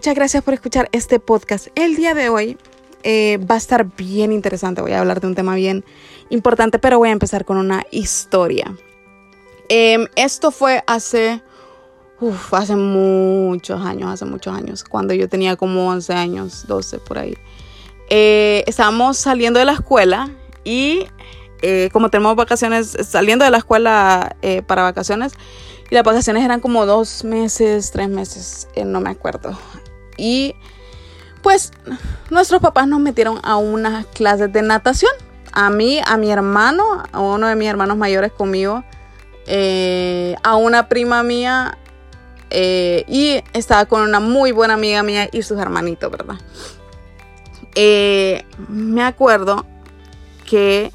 Muchas 0.00 0.14
gracias 0.14 0.42
por 0.42 0.54
escuchar 0.54 0.88
este 0.92 1.20
podcast. 1.20 1.66
El 1.74 1.94
día 1.94 2.14
de 2.14 2.30
hoy 2.30 2.56
eh, 3.02 3.36
va 3.36 3.56
a 3.56 3.58
estar 3.58 3.84
bien 3.84 4.32
interesante. 4.32 4.80
Voy 4.80 4.92
a 4.92 5.00
hablar 5.00 5.20
de 5.20 5.26
un 5.26 5.34
tema 5.34 5.54
bien 5.56 5.84
importante, 6.30 6.78
pero 6.78 6.96
voy 6.96 7.10
a 7.10 7.12
empezar 7.12 7.44
con 7.44 7.58
una 7.58 7.84
historia. 7.90 8.74
Em, 9.68 10.06
esto 10.16 10.52
fue 10.52 10.82
hace, 10.86 11.42
hace 12.50 12.76
muchos 12.76 13.84
años, 13.84 14.08
hace 14.08 14.24
muchos 14.24 14.56
años, 14.56 14.84
cuando 14.84 15.12
yo 15.12 15.28
tenía 15.28 15.56
como 15.56 15.90
11 15.90 16.14
años, 16.14 16.66
12 16.66 16.98
por 17.00 17.18
ahí. 17.18 17.36
Eh, 18.08 18.64
estábamos 18.66 19.18
saliendo 19.18 19.58
de 19.58 19.66
la 19.66 19.72
escuela 19.72 20.30
y 20.64 21.08
eh, 21.60 21.90
como 21.92 22.08
tenemos 22.08 22.36
vacaciones, 22.36 22.96
saliendo 23.06 23.44
de 23.44 23.50
la 23.50 23.58
escuela 23.58 24.34
para 24.66 24.80
vacaciones, 24.80 25.34
y 25.90 25.94
las 25.94 26.04
vacaciones 26.04 26.42
eran 26.42 26.60
como 26.60 26.86
dos 26.86 27.22
meses, 27.22 27.90
tres 27.90 28.08
meses, 28.08 28.66
no 28.82 29.02
me 29.02 29.10
acuerdo. 29.10 29.58
Y 30.20 30.54
pues 31.42 31.72
nuestros 32.30 32.60
papás 32.60 32.86
nos 32.86 33.00
metieron 33.00 33.40
a 33.42 33.56
unas 33.56 34.06
clases 34.06 34.52
de 34.52 34.62
natación. 34.62 35.12
A 35.52 35.70
mí, 35.70 36.00
a 36.06 36.16
mi 36.16 36.30
hermano, 36.30 37.02
a 37.10 37.20
uno 37.20 37.48
de 37.48 37.56
mis 37.56 37.68
hermanos 37.68 37.96
mayores 37.96 38.30
conmigo, 38.30 38.84
eh, 39.46 40.36
a 40.42 40.56
una 40.56 40.88
prima 40.88 41.22
mía 41.22 41.78
eh, 42.50 43.04
y 43.08 43.42
estaba 43.52 43.86
con 43.86 44.02
una 44.02 44.20
muy 44.20 44.52
buena 44.52 44.74
amiga 44.74 45.02
mía 45.02 45.28
y 45.32 45.42
sus 45.42 45.58
hermanitos, 45.58 46.10
¿verdad? 46.10 46.36
me 48.68 49.02
acuerdo 49.04 49.64
que 50.44 50.92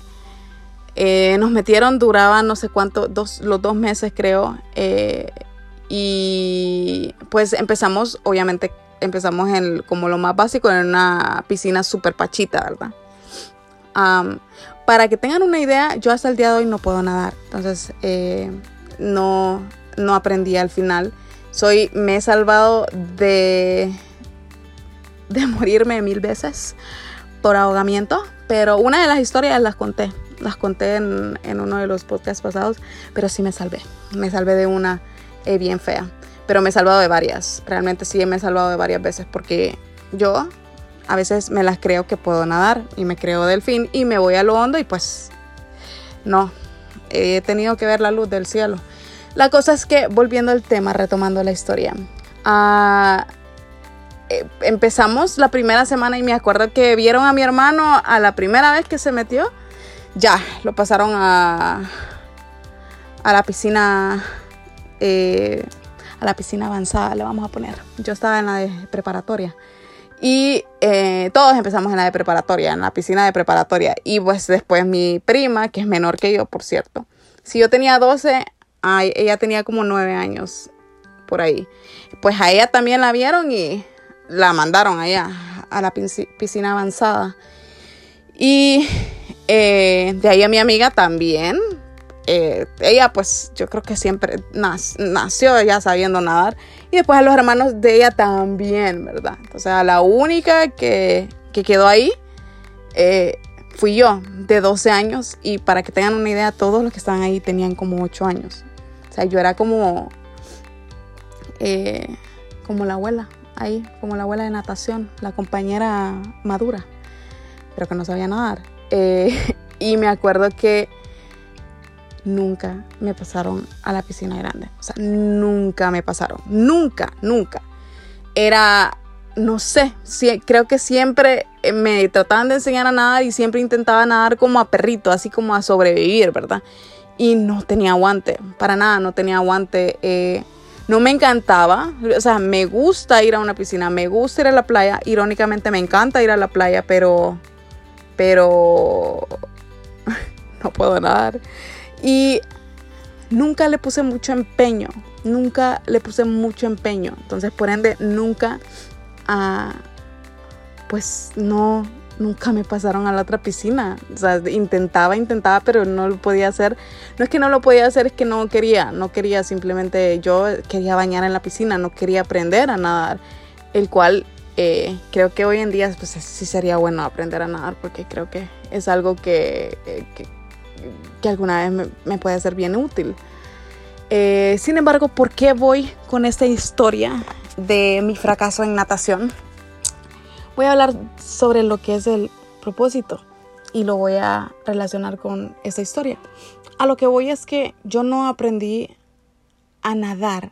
eh, 0.95 1.36
nos 1.39 1.52
metieron, 1.52 2.00
duraba 2.00 2.42
no 2.42 2.56
sé 2.56 2.70
cuánto, 2.70 3.08
dos, 3.08 3.42
los 3.42 3.62
dos 3.62 3.76
meses 3.76 4.14
creo. 4.16 4.58
Eh, 4.76 5.32
y 5.89 7.14
pues 7.30 7.54
empezamos, 7.54 8.20
obviamente, 8.23 8.72
empezamos 9.02 9.50
en 9.50 9.82
como 9.84 10.10
lo 10.10 10.18
más 10.18 10.36
básico, 10.36 10.70
en 10.70 10.88
una 10.88 11.44
piscina 11.48 11.84
súper 11.84 12.14
pachita, 12.14 12.64
¿verdad? 12.64 12.92
para 14.86 15.08
que 15.08 15.16
tengan 15.16 15.42
una 15.42 15.58
idea, 15.60 15.96
yo 15.96 16.12
hasta 16.12 16.28
el 16.28 16.36
día 16.36 16.52
de 16.52 16.60
hoy 16.60 16.66
no 16.66 16.80
puedo 16.80 17.02
nadar. 17.02 17.34
Entonces, 17.46 17.94
eh, 18.02 18.52
no, 19.00 19.64
no 19.98 20.16
aprendí 20.16 20.58
al 20.58 20.70
final. 20.70 21.14
Soy, 21.52 21.90
me 21.94 22.18
he 22.18 22.22
salvado 22.22 22.86
de, 23.18 23.92
de 25.30 25.48
morirme 25.48 26.02
mil 26.02 26.20
veces 26.20 26.76
por 27.42 27.56
ahogamiento, 27.56 28.22
pero 28.48 28.78
una 28.78 29.02
de 29.02 29.08
las 29.08 29.20
historias 29.20 29.60
las 29.62 29.76
conté 29.76 30.12
las 30.40 30.58
conté 30.58 30.96
en, 30.96 31.60
uno 31.60 31.78
de 31.78 31.88
los 31.88 32.04
podcasts 32.04 32.42
pasados, 32.42 32.78
pero 33.14 33.30
sí 33.30 33.42
me 33.42 33.52
salvé. 33.52 33.82
Me 34.12 34.30
salvé 34.30 34.56
de 34.56 34.68
una 34.68 35.02
eh, 35.46 35.58
bien 35.58 35.80
fea, 35.80 36.10
pero 36.48 36.62
me 36.62 36.70
he 36.70 36.72
salvado 36.72 37.00
de 37.00 37.08
varias. 37.08 37.64
Realmente 37.66 38.06
sí 38.06 38.26
me 38.26 38.36
he 38.36 38.40
salvado 38.40 38.70
de 38.70 38.76
varias 38.76 39.02
veces 39.02 39.26
porque 39.30 39.78
yo 40.12 40.48
a 41.08 41.16
veces 41.16 41.50
me 41.50 41.64
las 41.64 41.78
creo 41.80 42.08
que 42.08 42.18
puedo 42.18 42.46
nadar 42.46 42.82
y 42.96 43.06
me 43.06 43.16
creo 43.16 43.46
delfín 43.46 43.90
y 43.92 44.06
me 44.06 44.18
voy 44.18 44.36
a 44.36 44.44
lo 44.44 44.56
hondo 44.56 44.78
y 44.78 44.84
pues 44.84 45.30
no, 46.23 46.52
he 47.10 47.42
tenido 47.42 47.78
que 47.78 47.86
ver 47.86 48.02
la 48.02 48.12
luz 48.12 48.30
del 48.30 48.46
cielo. 48.46 48.78
La 49.36 49.50
cosa 49.50 49.73
es 49.73 49.86
que, 49.86 50.08
volviendo 50.08 50.52
al 50.52 50.62
tema, 50.62 50.94
retomando 50.94 51.44
la 51.44 51.52
historia, 51.52 51.94
ah, 52.46 53.28
eh, 54.30 54.48
empezamos 54.62 55.38
la 55.38 55.50
primera 55.50 55.86
semana 55.86 56.18
y 56.18 56.23
me 56.23 56.34
acuerdo 56.34 56.72
que 56.72 56.96
vieron 56.96 57.26
a 57.26 57.34
mi 57.34 57.42
hermano 57.42 58.02
a 58.04 58.20
la 58.20 58.34
primera 58.34 58.72
vez 58.72 58.88
que 58.88 58.98
se 58.98 59.11
metió 59.11 59.52
ya 60.16 60.39
lo 60.64 60.73
pasaron 60.73 61.11
a, 61.14 61.82
a 63.23 63.34
la 63.34 63.44
piscina, 63.44 64.23
eh, 65.00 65.66
la 66.25 66.36
piscina 66.36 66.67
avanzada, 66.67 67.15
le 67.15 67.23
vamos 67.23 67.45
a 67.45 67.49
poner. 67.49 67.75
Yo 67.99 68.13
estaba 68.13 68.39
en 68.39 68.45
la 68.47 68.58
de 68.58 68.87
preparatoria. 68.87 69.55
Y 70.19 70.63
eh, 70.81 71.30
todos 71.33 71.55
empezamos 71.55 71.91
en 71.91 71.97
la 71.97 72.05
de 72.05 72.11
preparatoria, 72.11 72.73
en 72.73 72.81
la 72.81 72.91
piscina 72.91 73.25
de 73.25 73.31
preparatoria. 73.31 73.95
Y 74.03 74.19
pues 74.19 74.47
después 74.47 74.86
mi 74.86 75.19
prima, 75.23 75.67
que 75.69 75.81
es 75.81 75.87
menor 75.87 76.17
que 76.17 76.33
yo, 76.33 76.45
por 76.45 76.63
cierto. 76.63 77.05
Si 77.43 77.59
yo 77.59 77.69
tenía 77.69 77.99
12, 77.99 78.43
ella 79.15 79.37
tenía 79.37 79.63
como 79.63 79.83
9 79.83 80.13
años 80.13 80.71
por 81.27 81.41
ahí. 81.41 81.67
Pues 82.21 82.42
a 82.42 82.52
ella 82.52 82.67
también 82.67 83.02
la 83.02 83.11
vieron 83.11 83.52
y 83.52 83.86
la 84.27 84.53
mandaron 84.53 84.99
allá 84.99 85.30
a 85.69 85.81
la 85.81 85.92
piscina 85.92 86.71
avanzada. 86.71 87.36
Y 88.37 88.87
eh, 89.47 90.13
de 90.15 90.30
ahí 90.30 90.43
a 90.43 90.49
mi 90.49 90.57
amiga 90.57 90.89
también. 90.89 91.59
Eh, 92.27 92.65
ella 92.80 93.13
pues 93.13 93.52
yo 93.55 93.67
creo 93.67 93.83
que 93.83 93.95
siempre 93.95 94.43
nació 94.53 95.61
ya 95.61 95.81
sabiendo 95.81 96.21
nadar. 96.21 96.58
Y 96.91 96.97
después 96.97 97.19
a 97.19 97.21
los 97.21 97.33
hermanos 97.36 97.81
de 97.81 97.95
ella 97.95 98.11
también, 98.11 99.05
¿verdad? 99.05 99.37
O 99.53 99.59
sea, 99.59 99.83
la 99.83 100.02
única 100.02 100.69
que, 100.69 101.30
quedó 101.52 101.87
ahí 101.87 102.11
eh, 102.95 103.37
fui 103.75 103.95
yo, 103.95 104.21
de 104.47 104.61
12 104.61 104.89
años. 104.91 105.37
Y 105.41 105.59
para 105.59 105.83
que 105.83 105.91
tengan 105.91 106.15
una 106.15 106.30
idea, 106.30 106.52
todos 106.52 106.83
los 106.83 106.91
que 106.91 106.99
estaban 106.99 107.21
ahí 107.21 107.39
tenían 107.39 107.75
como 107.75 108.03
8 108.03 108.25
años. 108.25 108.63
O 109.09 109.13
sea, 109.13 109.25
yo 109.25 109.39
era 109.39 109.53
como, 109.55 110.09
como 112.65 112.86
la 112.86 112.95
abuela, 112.95 113.30
ahí, 113.55 113.87
como 114.02 114.15
la 114.15 114.23
abuela 114.23 114.43
de 114.43 114.49
natación, 114.49 115.09
la 115.21 115.31
compañera 115.31 116.13
madura, 116.43 116.86
pero 117.75 117.87
que 117.87 117.95
no 117.95 118.05
sabía 118.05 118.27
nadar. 118.27 118.61
Eh, 118.92 119.55
y 119.80 119.97
me 119.97 120.07
acuerdo 120.07 120.49
que 120.49 120.89
nunca 122.25 122.83
me 122.99 123.13
pasaron 123.13 123.67
a 123.83 123.93
la 123.93 124.02
piscina 124.02 124.37
grande. 124.37 124.69
O 124.80 124.83
sea, 124.83 124.95
nunca 124.97 125.91
me 125.91 126.03
pasaron. 126.03 126.41
Nunca, 126.47 127.13
nunca. 127.21 127.61
Era, 128.33 128.97
no 129.36 129.59
sé, 129.59 129.94
creo 130.45 130.68
que 130.68 130.80
siempre 130.80 131.47
me 131.74 132.07
trataban 132.09 132.50
de 132.50 132.56
enseñar 132.56 132.88
a 132.88 132.91
nadar 132.91 133.24
y 133.24 133.31
siempre 133.31 133.62
intentaba 133.62 134.06
nadar 134.06 134.38
como 134.38 134.59
a 134.59 134.65
perrito, 134.65 135.12
así 135.12 135.30
como 135.30 135.56
a 135.56 135.62
sobrevivir, 135.62 136.31
¿verdad? 136.31 136.62
Y 137.18 137.36
no 137.36 137.63
tenía 137.63 137.91
aguante, 137.91 138.38
para 138.57 138.75
nada, 138.75 139.00
no 139.00 139.13
tenía 139.13 139.38
aguante. 139.38 139.97
Eh, 140.01 140.44
no 140.88 141.00
me 141.00 141.09
encantaba, 141.09 141.94
o 142.15 142.21
sea, 142.21 142.38
me 142.38 142.65
gusta 142.65 143.24
ir 143.24 143.33
a 143.33 143.39
una 143.39 143.56
piscina, 143.56 143.89
me 143.89 144.07
gusta 144.07 144.42
ir 144.42 144.47
a 144.47 144.51
la 144.51 144.68
playa, 144.68 145.00
irónicamente 145.06 145.71
me 145.71 145.80
encanta 145.80 146.21
ir 146.21 146.30
a 146.30 146.38
la 146.38 146.47
playa, 146.47 146.83
pero 146.86 147.39
pero 148.15 149.27
no 150.63 150.71
puedo 150.71 151.00
nadar. 151.00 151.39
Y 152.04 152.42
nunca 153.30 153.68
le 153.68 153.78
puse 153.78 154.04
mucho 154.04 154.33
empeño, 154.33 154.89
nunca 155.24 155.81
le 155.86 156.00
puse 156.00 156.25
mucho 156.25 156.68
empeño. 156.68 157.13
Entonces, 157.22 157.51
por 157.51 157.69
ende, 157.69 157.95
nunca, 158.00 158.60
ah, 159.28 159.74
pues 160.88 161.31
no, 161.36 161.86
nunca 162.19 162.51
me 162.51 162.63
pasaron 162.63 163.07
a 163.07 163.12
la 163.12 163.22
otra 163.22 163.42
piscina. 163.42 163.98
O 164.13 164.18
sea, 164.18 164.42
intentaba, 164.50 165.16
intentaba, 165.16 165.60
pero 165.62 165.86
no 165.86 166.07
lo 166.07 166.18
podía 166.18 166.48
hacer. 166.48 166.78
No 167.18 167.24
es 167.24 167.30
que 167.30 167.39
no 167.39 167.50
lo 167.50 167.62
podía 167.62 167.86
hacer, 167.86 168.07
es 168.07 168.13
que 168.13 168.25
no 168.25 168.48
quería, 168.48 168.92
no 168.92 169.12
quería 169.12 169.44
simplemente, 169.44 170.19
yo 170.19 170.45
quería 170.69 170.95
bañar 170.95 171.24
en 171.24 171.34
la 171.34 171.42
piscina, 171.42 171.78
no 171.78 171.94
quería 171.94 172.22
aprender 172.22 172.69
a 172.69 172.78
nadar, 172.78 173.19
el 173.74 173.89
cual 173.89 174.25
eh, 174.57 174.98
creo 175.12 175.34
que 175.34 175.45
hoy 175.45 175.60
en 175.60 175.72
día 175.72 175.94
pues, 175.98 176.12
sí 176.12 176.45
sería 176.45 176.78
bueno 176.78 177.04
aprender 177.04 177.42
a 177.42 177.48
nadar 177.48 177.75
porque 177.81 178.06
creo 178.06 178.30
que 178.30 178.48
es 178.72 178.88
algo 178.88 179.16
que, 179.16 179.78
eh, 179.86 180.06
que, 180.16 180.25
alguna 181.30 181.69
vez 181.69 181.89
me, 182.06 182.18
puede 182.18 182.39
ser 182.39 182.56
bien 182.56 182.75
útil. 182.75 183.15
Eh, 184.09 184.57
sin 184.59 184.77
embargo, 184.77 185.07
¿por 185.07 185.31
qué 185.31 185.53
voy 185.53 185.89
con 186.07 186.25
esta 186.25 186.45
historia 186.45 187.24
de 187.57 188.01
mi 188.04 188.16
fracaso 188.16 188.63
en 188.63 188.75
natación? 188.75 189.31
Voy 190.56 190.66
a 190.66 190.72
hablar 190.72 190.94
sobre 191.18 191.63
lo 191.63 191.77
que 191.77 191.95
es 191.95 192.07
el 192.07 192.30
propósito 192.62 193.22
y 193.74 193.83
lo 193.83 193.98
voy 193.98 194.13
a 194.13 194.54
relacionar 194.66 195.18
con 195.18 195.56
esta 195.63 195.81
historia. 195.81 196.18
A 196.78 196.86
lo 196.86 196.98
que 196.98 197.07
voy 197.07 197.30
es 197.30 197.45
que 197.45 197.74
yo 197.83 198.04
no 198.04 198.28
aprendí 198.28 198.95
a 199.81 199.95
nadar 199.95 200.51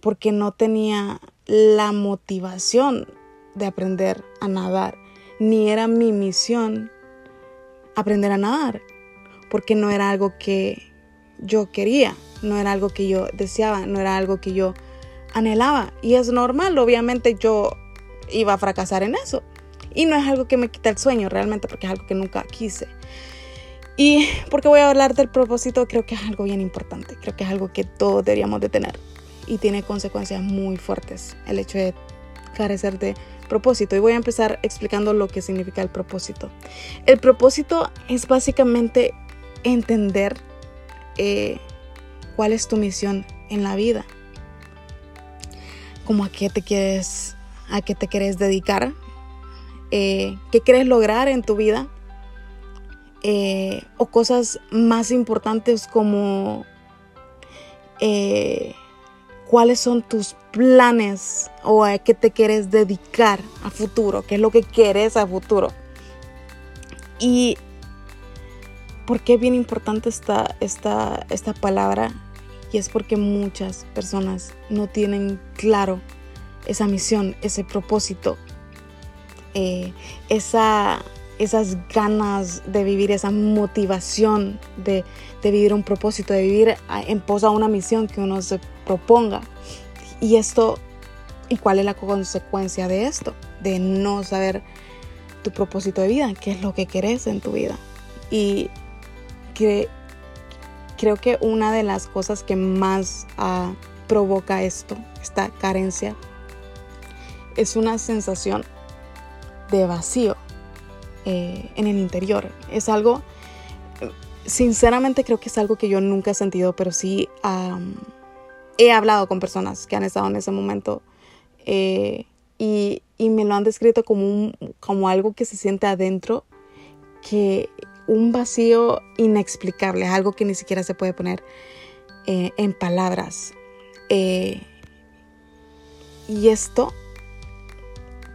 porque 0.00 0.32
no 0.32 0.52
tenía 0.52 1.20
la 1.46 1.92
motivación 1.92 3.06
de 3.54 3.66
aprender 3.66 4.24
a 4.40 4.48
nadar, 4.48 4.96
ni 5.38 5.70
era 5.70 5.86
mi 5.86 6.12
misión 6.12 6.90
aprender 7.94 8.32
a 8.32 8.38
nadar, 8.38 8.80
porque 9.52 9.74
no 9.74 9.90
era 9.90 10.08
algo 10.08 10.32
que 10.38 10.94
yo 11.38 11.70
quería, 11.70 12.16
no 12.40 12.56
era 12.56 12.72
algo 12.72 12.88
que 12.88 13.06
yo 13.06 13.26
deseaba, 13.34 13.84
no 13.84 14.00
era 14.00 14.16
algo 14.16 14.40
que 14.40 14.54
yo 14.54 14.72
anhelaba. 15.34 15.92
Y 16.00 16.14
es 16.14 16.32
normal, 16.32 16.78
obviamente 16.78 17.36
yo 17.38 17.76
iba 18.30 18.54
a 18.54 18.58
fracasar 18.58 19.02
en 19.02 19.14
eso. 19.14 19.42
Y 19.94 20.06
no 20.06 20.16
es 20.16 20.26
algo 20.26 20.48
que 20.48 20.56
me 20.56 20.68
quita 20.68 20.88
el 20.88 20.96
sueño 20.96 21.28
realmente, 21.28 21.68
porque 21.68 21.86
es 21.86 21.92
algo 21.92 22.06
que 22.06 22.14
nunca 22.14 22.44
quise. 22.44 22.88
Y 23.98 24.26
porque 24.50 24.68
voy 24.68 24.80
a 24.80 24.88
hablar 24.88 25.14
del 25.14 25.28
propósito, 25.28 25.86
creo 25.86 26.06
que 26.06 26.14
es 26.14 26.22
algo 26.22 26.44
bien 26.44 26.62
importante, 26.62 27.18
creo 27.20 27.36
que 27.36 27.44
es 27.44 27.50
algo 27.50 27.70
que 27.74 27.84
todos 27.84 28.24
deberíamos 28.24 28.58
de 28.62 28.70
tener 28.70 28.98
y 29.46 29.58
tiene 29.58 29.82
consecuencias 29.82 30.40
muy 30.40 30.78
fuertes 30.78 31.36
el 31.46 31.58
hecho 31.58 31.76
de 31.76 31.92
carecer 32.56 32.98
de 32.98 33.14
propósito. 33.50 33.94
Y 33.96 33.98
voy 33.98 34.12
a 34.12 34.16
empezar 34.16 34.58
explicando 34.62 35.12
lo 35.12 35.28
que 35.28 35.42
significa 35.42 35.82
el 35.82 35.90
propósito. 35.90 36.48
El 37.04 37.18
propósito 37.18 37.90
es 38.08 38.26
básicamente 38.26 39.12
entender 39.64 40.36
eh, 41.16 41.58
cuál 42.36 42.52
es 42.52 42.68
tu 42.68 42.76
misión 42.76 43.26
en 43.50 43.62
la 43.62 43.76
vida. 43.76 44.04
como 46.04 46.24
a 46.24 46.28
qué 46.30 46.50
te 46.50 46.62
quieres, 46.62 47.36
a 47.70 47.80
qué 47.80 47.94
te 47.94 48.08
quieres 48.08 48.36
dedicar, 48.36 48.92
eh, 49.92 50.36
qué 50.50 50.60
quieres 50.60 50.84
lograr 50.86 51.28
en 51.28 51.42
tu 51.42 51.54
vida, 51.54 51.86
eh, 53.22 53.84
o 53.98 54.06
cosas 54.06 54.58
más 54.72 55.12
importantes 55.12 55.86
como 55.86 56.66
cuáles 59.48 59.78
son 59.78 60.02
tus 60.02 60.34
planes 60.50 61.50
o 61.62 61.84
a 61.84 61.98
qué 61.98 62.14
te 62.14 62.32
quieres 62.32 62.70
dedicar 62.72 63.38
a 63.62 63.70
futuro, 63.70 64.22
qué 64.22 64.34
es 64.34 64.40
lo 64.40 64.50
que 64.50 64.62
quieres 64.62 65.16
a 65.16 65.26
futuro. 65.26 65.68
Y 67.20 67.56
por 69.06 69.20
qué 69.20 69.34
es 69.34 69.40
bien 69.40 69.54
importante 69.54 70.08
esta, 70.08 70.56
esta, 70.60 71.26
esta 71.30 71.54
palabra 71.54 72.12
y 72.72 72.78
es 72.78 72.88
porque 72.88 73.16
muchas 73.16 73.86
personas 73.94 74.54
no 74.70 74.86
tienen 74.86 75.38
claro 75.54 76.00
esa 76.66 76.86
misión, 76.86 77.36
ese 77.42 77.64
propósito, 77.64 78.38
eh, 79.54 79.92
esa, 80.28 81.02
esas 81.38 81.76
ganas 81.88 82.62
de 82.66 82.84
vivir, 82.84 83.10
esa 83.10 83.30
motivación 83.30 84.58
de, 84.78 85.04
vivir 85.42 85.74
un 85.74 85.82
propósito, 85.82 86.32
de 86.32 86.42
vivir 86.42 86.74
en 87.06 87.20
pos 87.20 87.44
a 87.44 87.50
una 87.50 87.68
misión 87.68 88.06
que 88.06 88.20
uno 88.20 88.40
se 88.40 88.58
proponga. 88.86 89.42
Y 90.20 90.36
esto, 90.36 90.78
¿y 91.48 91.58
cuál 91.58 91.78
es 91.78 91.84
la 91.84 91.94
consecuencia 91.94 92.88
de 92.88 93.06
esto? 93.06 93.34
De 93.60 93.78
no 93.78 94.24
saber 94.24 94.62
tu 95.42 95.50
propósito 95.50 96.00
de 96.00 96.08
vida, 96.08 96.32
qué 96.40 96.52
es 96.52 96.62
lo 96.62 96.72
que 96.72 96.86
querés 96.86 97.26
en 97.26 97.40
tu 97.40 97.52
vida. 97.52 97.76
Y 98.30 98.70
que 99.54 99.88
creo 100.98 101.16
que 101.16 101.38
una 101.40 101.72
de 101.72 101.82
las 101.82 102.06
cosas 102.06 102.42
que 102.42 102.56
más 102.56 103.26
ah, 103.36 103.72
provoca 104.06 104.62
esto, 104.62 104.96
esta 105.20 105.50
carencia, 105.50 106.14
es 107.56 107.76
una 107.76 107.98
sensación 107.98 108.64
de 109.70 109.86
vacío 109.86 110.36
eh, 111.24 111.70
en 111.76 111.86
el 111.86 111.98
interior. 111.98 112.50
Es 112.70 112.88
algo, 112.88 113.22
sinceramente 114.46 115.24
creo 115.24 115.40
que 115.40 115.48
es 115.48 115.58
algo 115.58 115.76
que 115.76 115.88
yo 115.88 116.00
nunca 116.00 116.30
he 116.30 116.34
sentido, 116.34 116.74
pero 116.74 116.92
sí 116.92 117.28
he 118.78 118.92
hablado 118.92 119.26
con 119.26 119.40
personas 119.40 119.86
que 119.86 119.96
han 119.96 120.04
estado 120.04 120.26
en 120.28 120.36
ese 120.36 120.50
momento 120.50 121.02
eh, 121.64 122.26
y, 122.58 123.02
y, 123.18 123.28
me 123.30 123.44
lo 123.44 123.54
han 123.54 123.64
descrito 123.64 124.04
como, 124.04 124.52
como 124.78 125.08
algo 125.08 125.32
que 125.32 125.44
se 125.44 125.56
siente 125.56 125.86
adentro, 125.86 126.44
que 127.28 127.70
un 128.06 128.32
vacío 128.32 129.00
inexplicable, 129.16 130.06
algo 130.06 130.32
que 130.32 130.44
ni 130.44 130.54
siquiera 130.54 130.82
se 130.82 130.94
puede 130.94 131.12
poner 131.12 131.42
eh, 132.26 132.52
en 132.56 132.72
palabras. 132.72 133.52
Eh, 134.08 134.62
y 136.28 136.48
esto 136.48 136.92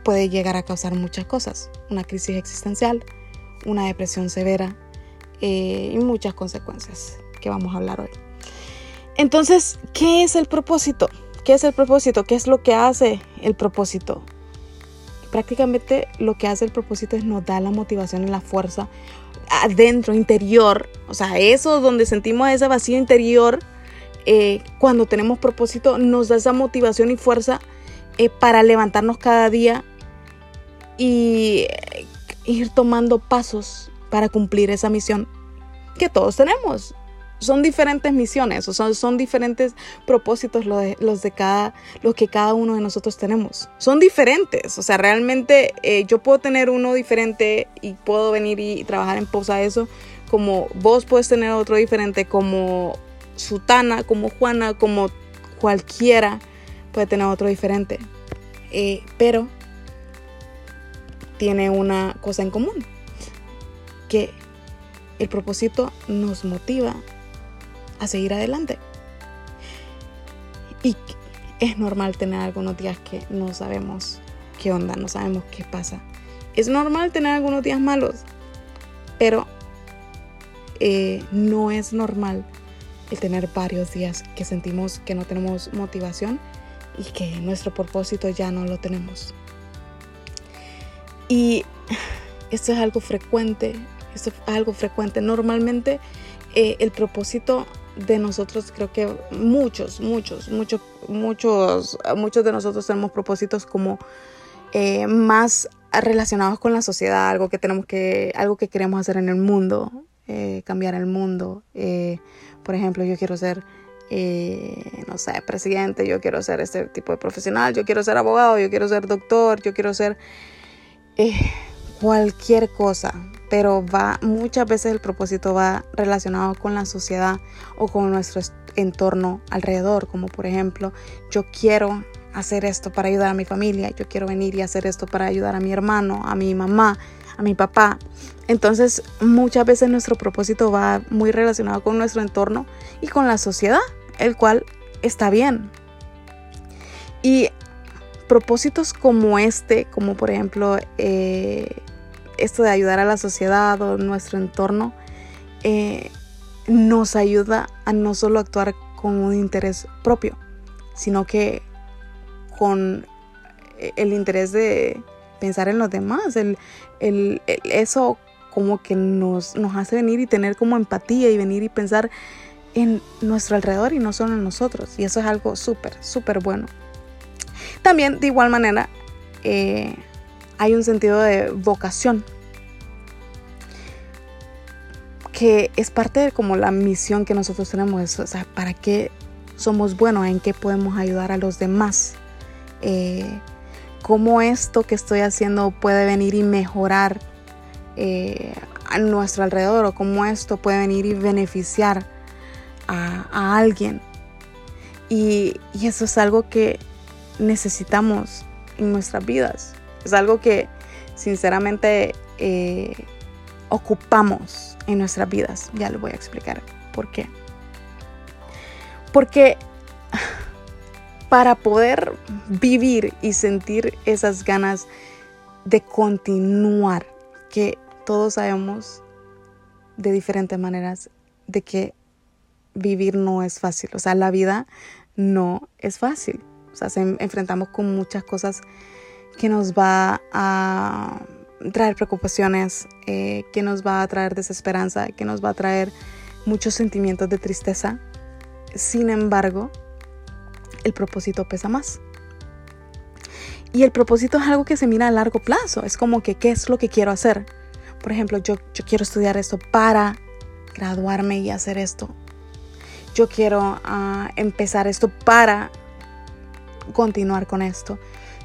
puede 0.04 0.30
llegar 0.30 0.56
a 0.56 0.64
causar 0.64 0.96
muchas 0.96 1.26
cosas, 1.26 1.70
una 1.90 2.04
crisis 2.04 2.38
existencial, 2.38 3.04
una 3.66 3.86
depresión 3.86 4.30
severa 4.30 4.76
eh, 5.42 5.92
y 5.94 5.98
muchas 5.98 6.34
consecuencias 6.34 7.18
que 7.42 7.50
vamos 7.50 7.74
a 7.74 7.78
hablar 7.78 8.02
hoy. 8.02 8.10
Entonces, 9.18 9.80
¿qué 9.94 10.24
es 10.24 10.36
el 10.36 10.46
propósito? 10.46 11.10
¿Qué 11.44 11.54
es 11.54 11.64
el 11.64 11.74
propósito? 11.74 12.24
¿Qué 12.24 12.36
es 12.36 12.48
lo 12.48 12.62
que 12.62 12.74
hace 12.74 13.20
el 13.42 13.56
propósito? 13.56 14.22
Prácticamente 15.32 16.08
lo 16.20 16.38
que 16.38 16.48
hace 16.48 16.66
el 16.66 16.72
propósito 16.72 17.16
es 17.16 17.24
nos 17.24 17.46
da 17.46 17.60
la 17.60 17.72
motivación 17.72 18.28
y 18.28 18.32
la 18.32 18.42
fuerza 18.42 18.88
adentro, 19.50 20.14
interior, 20.14 20.90
o 21.08 21.14
sea, 21.14 21.38
eso 21.38 21.80
donde 21.80 22.06
sentimos 22.06 22.50
ese 22.50 22.68
vacío 22.68 22.98
interior, 22.98 23.60
eh, 24.26 24.62
cuando 24.80 25.06
tenemos 25.06 25.40
propósito, 25.40 25.98
nos 25.98 26.28
da 26.28 26.36
esa 26.36 26.54
motivación 26.54 27.12
y 27.12 27.18
fuerza 27.18 27.60
eh, 28.18 28.30
para 28.30 28.64
levantarnos 28.64 29.18
cada 29.18 29.50
día 29.50 29.84
y 30.98 31.68
eh, 31.70 32.06
ir 32.46 32.70
tomando 32.70 33.20
pasos 33.20 33.92
para 34.10 34.30
cumplir 34.30 34.70
esa 34.70 34.90
misión 34.90 35.28
que 35.98 36.10
todos 36.10 36.36
tenemos 36.36 36.94
son 37.40 37.62
diferentes 37.62 38.12
misiones, 38.14 38.68
o 38.68 38.74
son, 38.74 38.96
son 38.96 39.18
diferentes 39.18 39.74
propósitos 40.06 40.66
los 40.66 40.82
de, 40.82 40.98
los 41.00 41.22
de 41.22 41.32
cada, 41.32 41.74
lo 42.02 42.14
que 42.14 42.28
cada 42.28 42.54
uno 42.54 42.76
de 42.76 42.82
nosotros 42.82 43.18
tenemos. 43.18 43.70
Son 43.78 44.00
diferentes, 44.00 44.78
o 44.78 44.82
sea, 44.82 44.98
realmente 44.98 45.74
eh, 45.84 46.06
yo 46.06 46.20
puedo 46.20 46.40
tener 46.40 46.70
uno 46.70 46.94
diferente 46.94 47.68
y 47.82 47.94
puedo 47.94 48.32
venir 48.32 48.60
y, 48.60 48.84
trabajar 48.84 49.18
en 49.18 49.26
pos 49.26 49.50
a 49.50 49.62
eso, 49.62 49.88
como 50.30 50.68
vos 50.76 51.06
puedes 51.06 51.28
tener 51.28 51.52
otro 51.52 51.76
diferente, 51.76 52.26
como 52.26 52.98
Sutana, 53.36 54.04
como 54.04 54.30
Juana, 54.30 54.74
como 54.74 55.10
cualquiera 55.60 56.40
puede 56.92 57.08
tener 57.08 57.28
otro 57.28 57.48
diferente. 57.48 58.00
Eh, 58.72 59.04
pero 59.18 59.48
tiene 61.38 61.70
una 61.70 62.16
cosa 62.20 62.42
en 62.42 62.50
común, 62.50 62.84
que 64.10 64.32
el 65.20 65.30
propósito 65.30 65.92
nos 66.08 66.44
motiva 66.44 66.96
a 68.00 68.08
seguir 68.08 68.34
adelante. 68.34 68.78
Y 70.84 70.96
es 71.60 71.78
normal 71.78 72.18
tener 72.18 72.40
algunos 72.40 72.78
días 72.78 72.98
que 73.00 73.24
no 73.30 73.54
sabemos 73.54 74.20
qué 74.62 74.72
onda, 74.72 74.96
no 74.96 75.08
sabemos 75.08 75.44
qué 75.52 75.64
pasa. 75.64 76.00
Es 76.56 76.68
normal 76.68 77.12
tener 77.12 77.34
algunos 77.34 77.64
días 77.64 77.80
malos, 77.80 78.16
pero 79.20 79.48
eh, 80.80 81.24
no 81.32 81.72
es 81.72 81.94
normal 81.94 82.46
el 83.12 83.20
tener 83.20 83.48
varios 83.54 83.94
días 83.94 84.24
que 84.36 84.46
sentimos 84.46 85.00
que 85.06 85.16
no 85.16 85.26
tenemos 85.26 85.74
motivación 85.74 86.40
y 86.98 87.04
que 87.04 87.40
nuestro 87.42 87.74
propósito 87.74 88.30
ya 88.30 88.52
no 88.52 88.66
lo 88.66 88.78
tenemos. 88.80 89.34
Y 91.30 91.64
esto 92.52 92.72
es 92.72 92.80
algo 92.80 93.00
frecuente, 93.00 93.76
esto 94.16 94.30
es 94.30 94.36
algo 94.48 94.74
frecuente. 94.74 95.22
Normalmente 95.22 96.00
eh, 96.56 96.76
el 96.80 96.92
propósito 96.92 97.68
de 98.06 98.20
nosotros, 98.20 98.72
creo 98.74 98.92
que 98.92 99.08
muchos, 99.32 100.00
muchos, 100.00 100.50
muchos, 100.50 100.82
muchos, 101.08 101.98
muchos 102.16 102.44
de 102.44 102.52
nosotros 102.52 102.86
tenemos 102.86 103.12
propósitos 103.12 103.66
como 103.66 103.98
eh, 104.74 105.08
más 105.08 105.70
relacionados 105.92 106.60
con 106.60 106.74
la 106.74 106.82
sociedad, 106.82 107.30
algo 107.30 107.50
que 107.50 107.58
tenemos 107.58 107.86
que, 107.86 108.32
algo 108.36 108.58
que 108.58 108.68
queremos 108.68 109.00
hacer 109.00 109.18
en 109.18 109.30
el 109.30 109.36
mundo, 109.36 109.92
eh, 110.28 110.62
cambiar 110.66 110.94
el 110.96 111.06
mundo. 111.06 111.64
Eh, 111.74 112.20
por 112.64 112.76
ejemplo, 112.76 113.04
yo 113.04 113.18
quiero 113.18 113.38
ser, 113.38 113.64
no 115.08 115.18
sé, 115.18 115.42
presidente, 115.46 116.08
yo 116.08 116.22
quiero 116.22 116.42
ser 116.42 116.62
este 116.62 116.86
tipo 116.86 117.12
de 117.12 117.18
profesional, 117.18 117.74
yo 117.74 117.86
quiero 117.86 118.04
ser 118.04 118.18
abogado, 118.18 118.60
yo 118.60 118.70
quiero 118.70 118.88
ser 118.88 119.08
doctor, 119.08 119.62
yo 119.62 119.74
quiero 119.74 119.94
ser 119.94 120.18
cualquier 122.00 122.70
cosa, 122.70 123.14
pero 123.50 123.86
va 123.86 124.20
muchas 124.22 124.68
veces 124.68 124.92
el 124.92 125.00
propósito 125.00 125.54
va 125.54 125.86
relacionado 125.94 126.56
con 126.56 126.76
la 126.76 126.86
sociedad 126.86 127.40
o 127.78 127.88
con 127.88 128.12
nuestro 128.12 128.42
entorno 128.76 129.42
alrededor, 129.50 130.08
como 130.08 130.28
por 130.28 130.46
ejemplo, 130.46 130.94
yo 131.32 131.46
quiero 131.52 132.04
hacer 132.34 132.66
esto 132.66 132.92
para 132.92 133.10
ayudar 133.10 133.30
a 133.30 133.34
mi 133.34 133.46
familia, 133.46 133.90
yo 133.92 134.08
quiero 134.08 134.28
venir 134.28 134.56
y 134.56 134.62
hacer 134.62 134.86
esto 134.86 135.08
para 135.08 135.26
ayudar 135.26 135.56
a 135.56 135.60
mi 135.60 135.72
hermano, 135.72 136.22
a 136.24 136.36
mi 136.36 136.54
mamá, 136.54 136.98
a 137.38 137.42
mi 137.42 137.56
papá. 137.56 137.98
Entonces, 138.48 139.04
muchas 139.20 139.66
veces 139.66 139.90
nuestro 139.90 140.16
propósito 140.16 140.72
va 140.72 141.02
muy 141.10 141.32
relacionado 141.32 141.82
con 141.82 141.98
nuestro 141.98 142.22
entorno 142.22 142.66
y 143.02 143.08
con 143.08 143.28
la 143.28 143.38
sociedad, 143.38 143.80
el 144.20 144.38
cual 144.38 144.66
está 145.02 145.30
bien. 145.30 145.70
Y 147.24 147.50
propósitos 148.28 148.94
como 148.94 149.40
este, 149.40 149.86
como 149.86 150.16
por 150.16 150.30
ejemplo 150.30 150.78
eh, 150.98 151.78
esto 152.38 152.64
de 152.64 152.70
ayudar 152.70 153.00
a 153.00 153.06
la 153.06 153.18
sociedad 153.18 153.82
o 153.82 153.98
nuestro 153.98 154.38
entorno, 154.38 154.94
eh, 155.64 156.12
nos 156.68 157.16
ayuda 157.16 157.68
a 157.86 157.94
no 157.94 158.14
solo 158.14 158.40
actuar 158.40 158.76
con 158.96 159.16
un 159.18 159.34
interés 159.34 159.88
propio, 160.04 160.38
sino 160.96 161.26
que 161.26 161.62
con 162.58 163.06
el 163.96 164.14
interés 164.14 164.52
de 164.52 165.02
pensar 165.40 165.70
en 165.70 165.78
los 165.78 165.90
demás. 165.90 166.36
El, 166.36 166.58
eso 167.64 168.18
como 168.54 168.82
que 168.82 168.96
nos, 168.96 169.56
nos 169.56 169.76
hace 169.76 169.96
venir 169.96 170.20
y 170.20 170.28
tener 170.28 170.56
como 170.56 170.76
empatía 170.76 171.30
y 171.30 171.38
venir 171.38 171.64
y 171.64 171.70
pensar 171.70 172.10
en 172.74 173.02
nuestro 173.22 173.56
alrededor 173.56 173.94
y 173.94 174.00
no 174.00 174.14
solo 174.14 174.34
en 174.34 174.44
nosotros. 174.44 174.96
Y 174.98 175.04
eso 175.04 175.20
es 175.20 175.26
algo 175.26 175.56
súper, 175.56 175.94
súper 176.04 176.40
bueno. 176.40 176.66
También 177.82 178.20
de 178.20 178.28
igual 178.28 178.50
manera 178.50 178.90
eh, 179.44 179.96
hay 180.58 180.76
un 180.76 180.84
sentido 180.84 181.20
de 181.20 181.50
vocación 181.52 182.24
que 185.38 185.70
es 185.76 185.92
parte 185.92 186.20
de 186.20 186.32
como 186.32 186.56
la 186.56 186.72
misión 186.72 187.24
que 187.24 187.36
nosotros 187.36 187.70
tenemos, 187.70 188.20
para 188.56 188.74
qué 188.74 189.12
somos 189.56 189.96
buenos, 189.96 190.26
en 190.26 190.40
qué 190.40 190.56
podemos 190.56 190.98
ayudar 190.98 191.32
a 191.32 191.38
los 191.38 191.60
demás, 191.60 192.16
eh, 192.82 193.40
cómo 194.02 194.42
esto 194.42 194.82
que 194.82 194.96
estoy 194.96 195.20
haciendo 195.20 195.70
puede 195.70 196.08
venir 196.08 196.34
y 196.34 196.42
mejorar 196.42 197.20
eh, 197.98 198.52
a 198.90 198.98
nuestro 198.98 199.44
alrededor 199.44 199.86
o 199.86 199.94
cómo 199.94 200.26
esto 200.26 200.58
puede 200.58 200.80
venir 200.80 201.06
y 201.06 201.14
beneficiar 201.14 202.04
a, 202.88 203.58
alguien. 203.60 204.02
Y, 205.08 205.60
y, 205.72 205.86
eso 205.86 206.06
es 206.06 206.18
algo 206.18 206.50
que 206.50 206.80
necesitamos 207.38 208.44
en 208.80 208.92
nuestras 208.92 209.24
vidas. 209.24 209.77
Es 210.08 210.14
algo 210.14 210.40
que 210.40 210.70
sinceramente 211.16 212.16
eh, 212.38 212.96
ocupamos 213.68 214.78
en 214.88 215.00
nuestras 215.00 215.28
vidas. 215.28 215.70
Ya 215.74 215.90
les 215.90 216.00
voy 216.00 216.12
a 216.12 216.16
explicar 216.16 216.62
por 216.94 217.12
qué. 217.12 217.28
Porque 219.12 219.58
para 221.30 221.56
poder 221.56 222.14
vivir 222.48 223.14
y 223.22 223.34
sentir 223.34 223.98
esas 224.06 224.46
ganas 224.46 224.88
de 225.66 225.82
continuar, 225.82 227.06
que 227.50 227.78
todos 228.06 228.36
sabemos 228.36 229.04
de 229.98 230.14
diferentes 230.14 230.58
maneras 230.58 231.10
de 231.48 231.64
que 231.64 231.94
vivir 232.76 233.16
no 233.16 233.44
es 233.44 233.60
fácil. 233.60 233.90
O 233.94 234.00
sea, 234.00 234.16
la 234.16 234.32
vida 234.32 234.68
no 235.18 235.68
es 235.80 235.98
fácil. 235.98 236.42
O 236.72 236.76
sea, 236.78 236.90
se 236.90 237.02
enfrentamos 237.20 237.68
con 237.68 237.94
muchas 237.94 238.24
cosas 238.24 238.62
que 239.38 239.50
nos 239.50 239.74
va 239.74 240.22
a 240.34 241.22
traer 241.72 241.96
preocupaciones, 241.96 242.88
eh, 243.06 243.44
que 243.54 243.62
nos 243.62 243.86
va 243.86 244.02
a 244.02 244.08
traer 244.08 244.36
desesperanza, 244.36 245.08
que 245.08 245.26
nos 245.26 245.44
va 245.44 245.50
a 245.50 245.54
traer 245.54 245.92
muchos 246.46 246.74
sentimientos 246.74 247.30
de 247.30 247.38
tristeza. 247.38 248.00
Sin 248.76 249.10
embargo, 249.10 249.72
el 250.84 250.94
propósito 250.94 251.48
pesa 251.48 251.70
más. 251.70 252.00
Y 253.74 253.84
el 253.84 253.92
propósito 253.92 254.38
es 254.38 254.44
algo 254.48 254.66
que 254.66 254.78
se 254.78 254.88
mira 254.88 255.08
a 255.08 255.12
largo 255.12 255.40
plazo. 255.40 255.84
Es 255.84 255.98
como 255.98 256.22
que, 256.22 256.36
¿qué 256.36 256.52
es 256.52 256.70
lo 256.70 256.78
que 256.78 256.90
quiero 256.90 257.12
hacer? 257.12 257.46
Por 258.02 258.12
ejemplo, 258.12 258.38
yo, 258.38 258.56
yo 258.74 258.86
quiero 258.86 259.04
estudiar 259.04 259.38
esto 259.38 259.60
para 259.72 260.18
graduarme 260.74 261.40
y 261.40 261.50
hacer 261.50 261.78
esto. 261.78 262.10
Yo 263.14 263.28
quiero 263.28 263.80
ah, 263.84 264.30
empezar 264.36 264.88
esto 264.88 265.10
para 265.10 265.72
continuar 266.94 267.48
con 267.48 267.62
esto. 267.62 268.00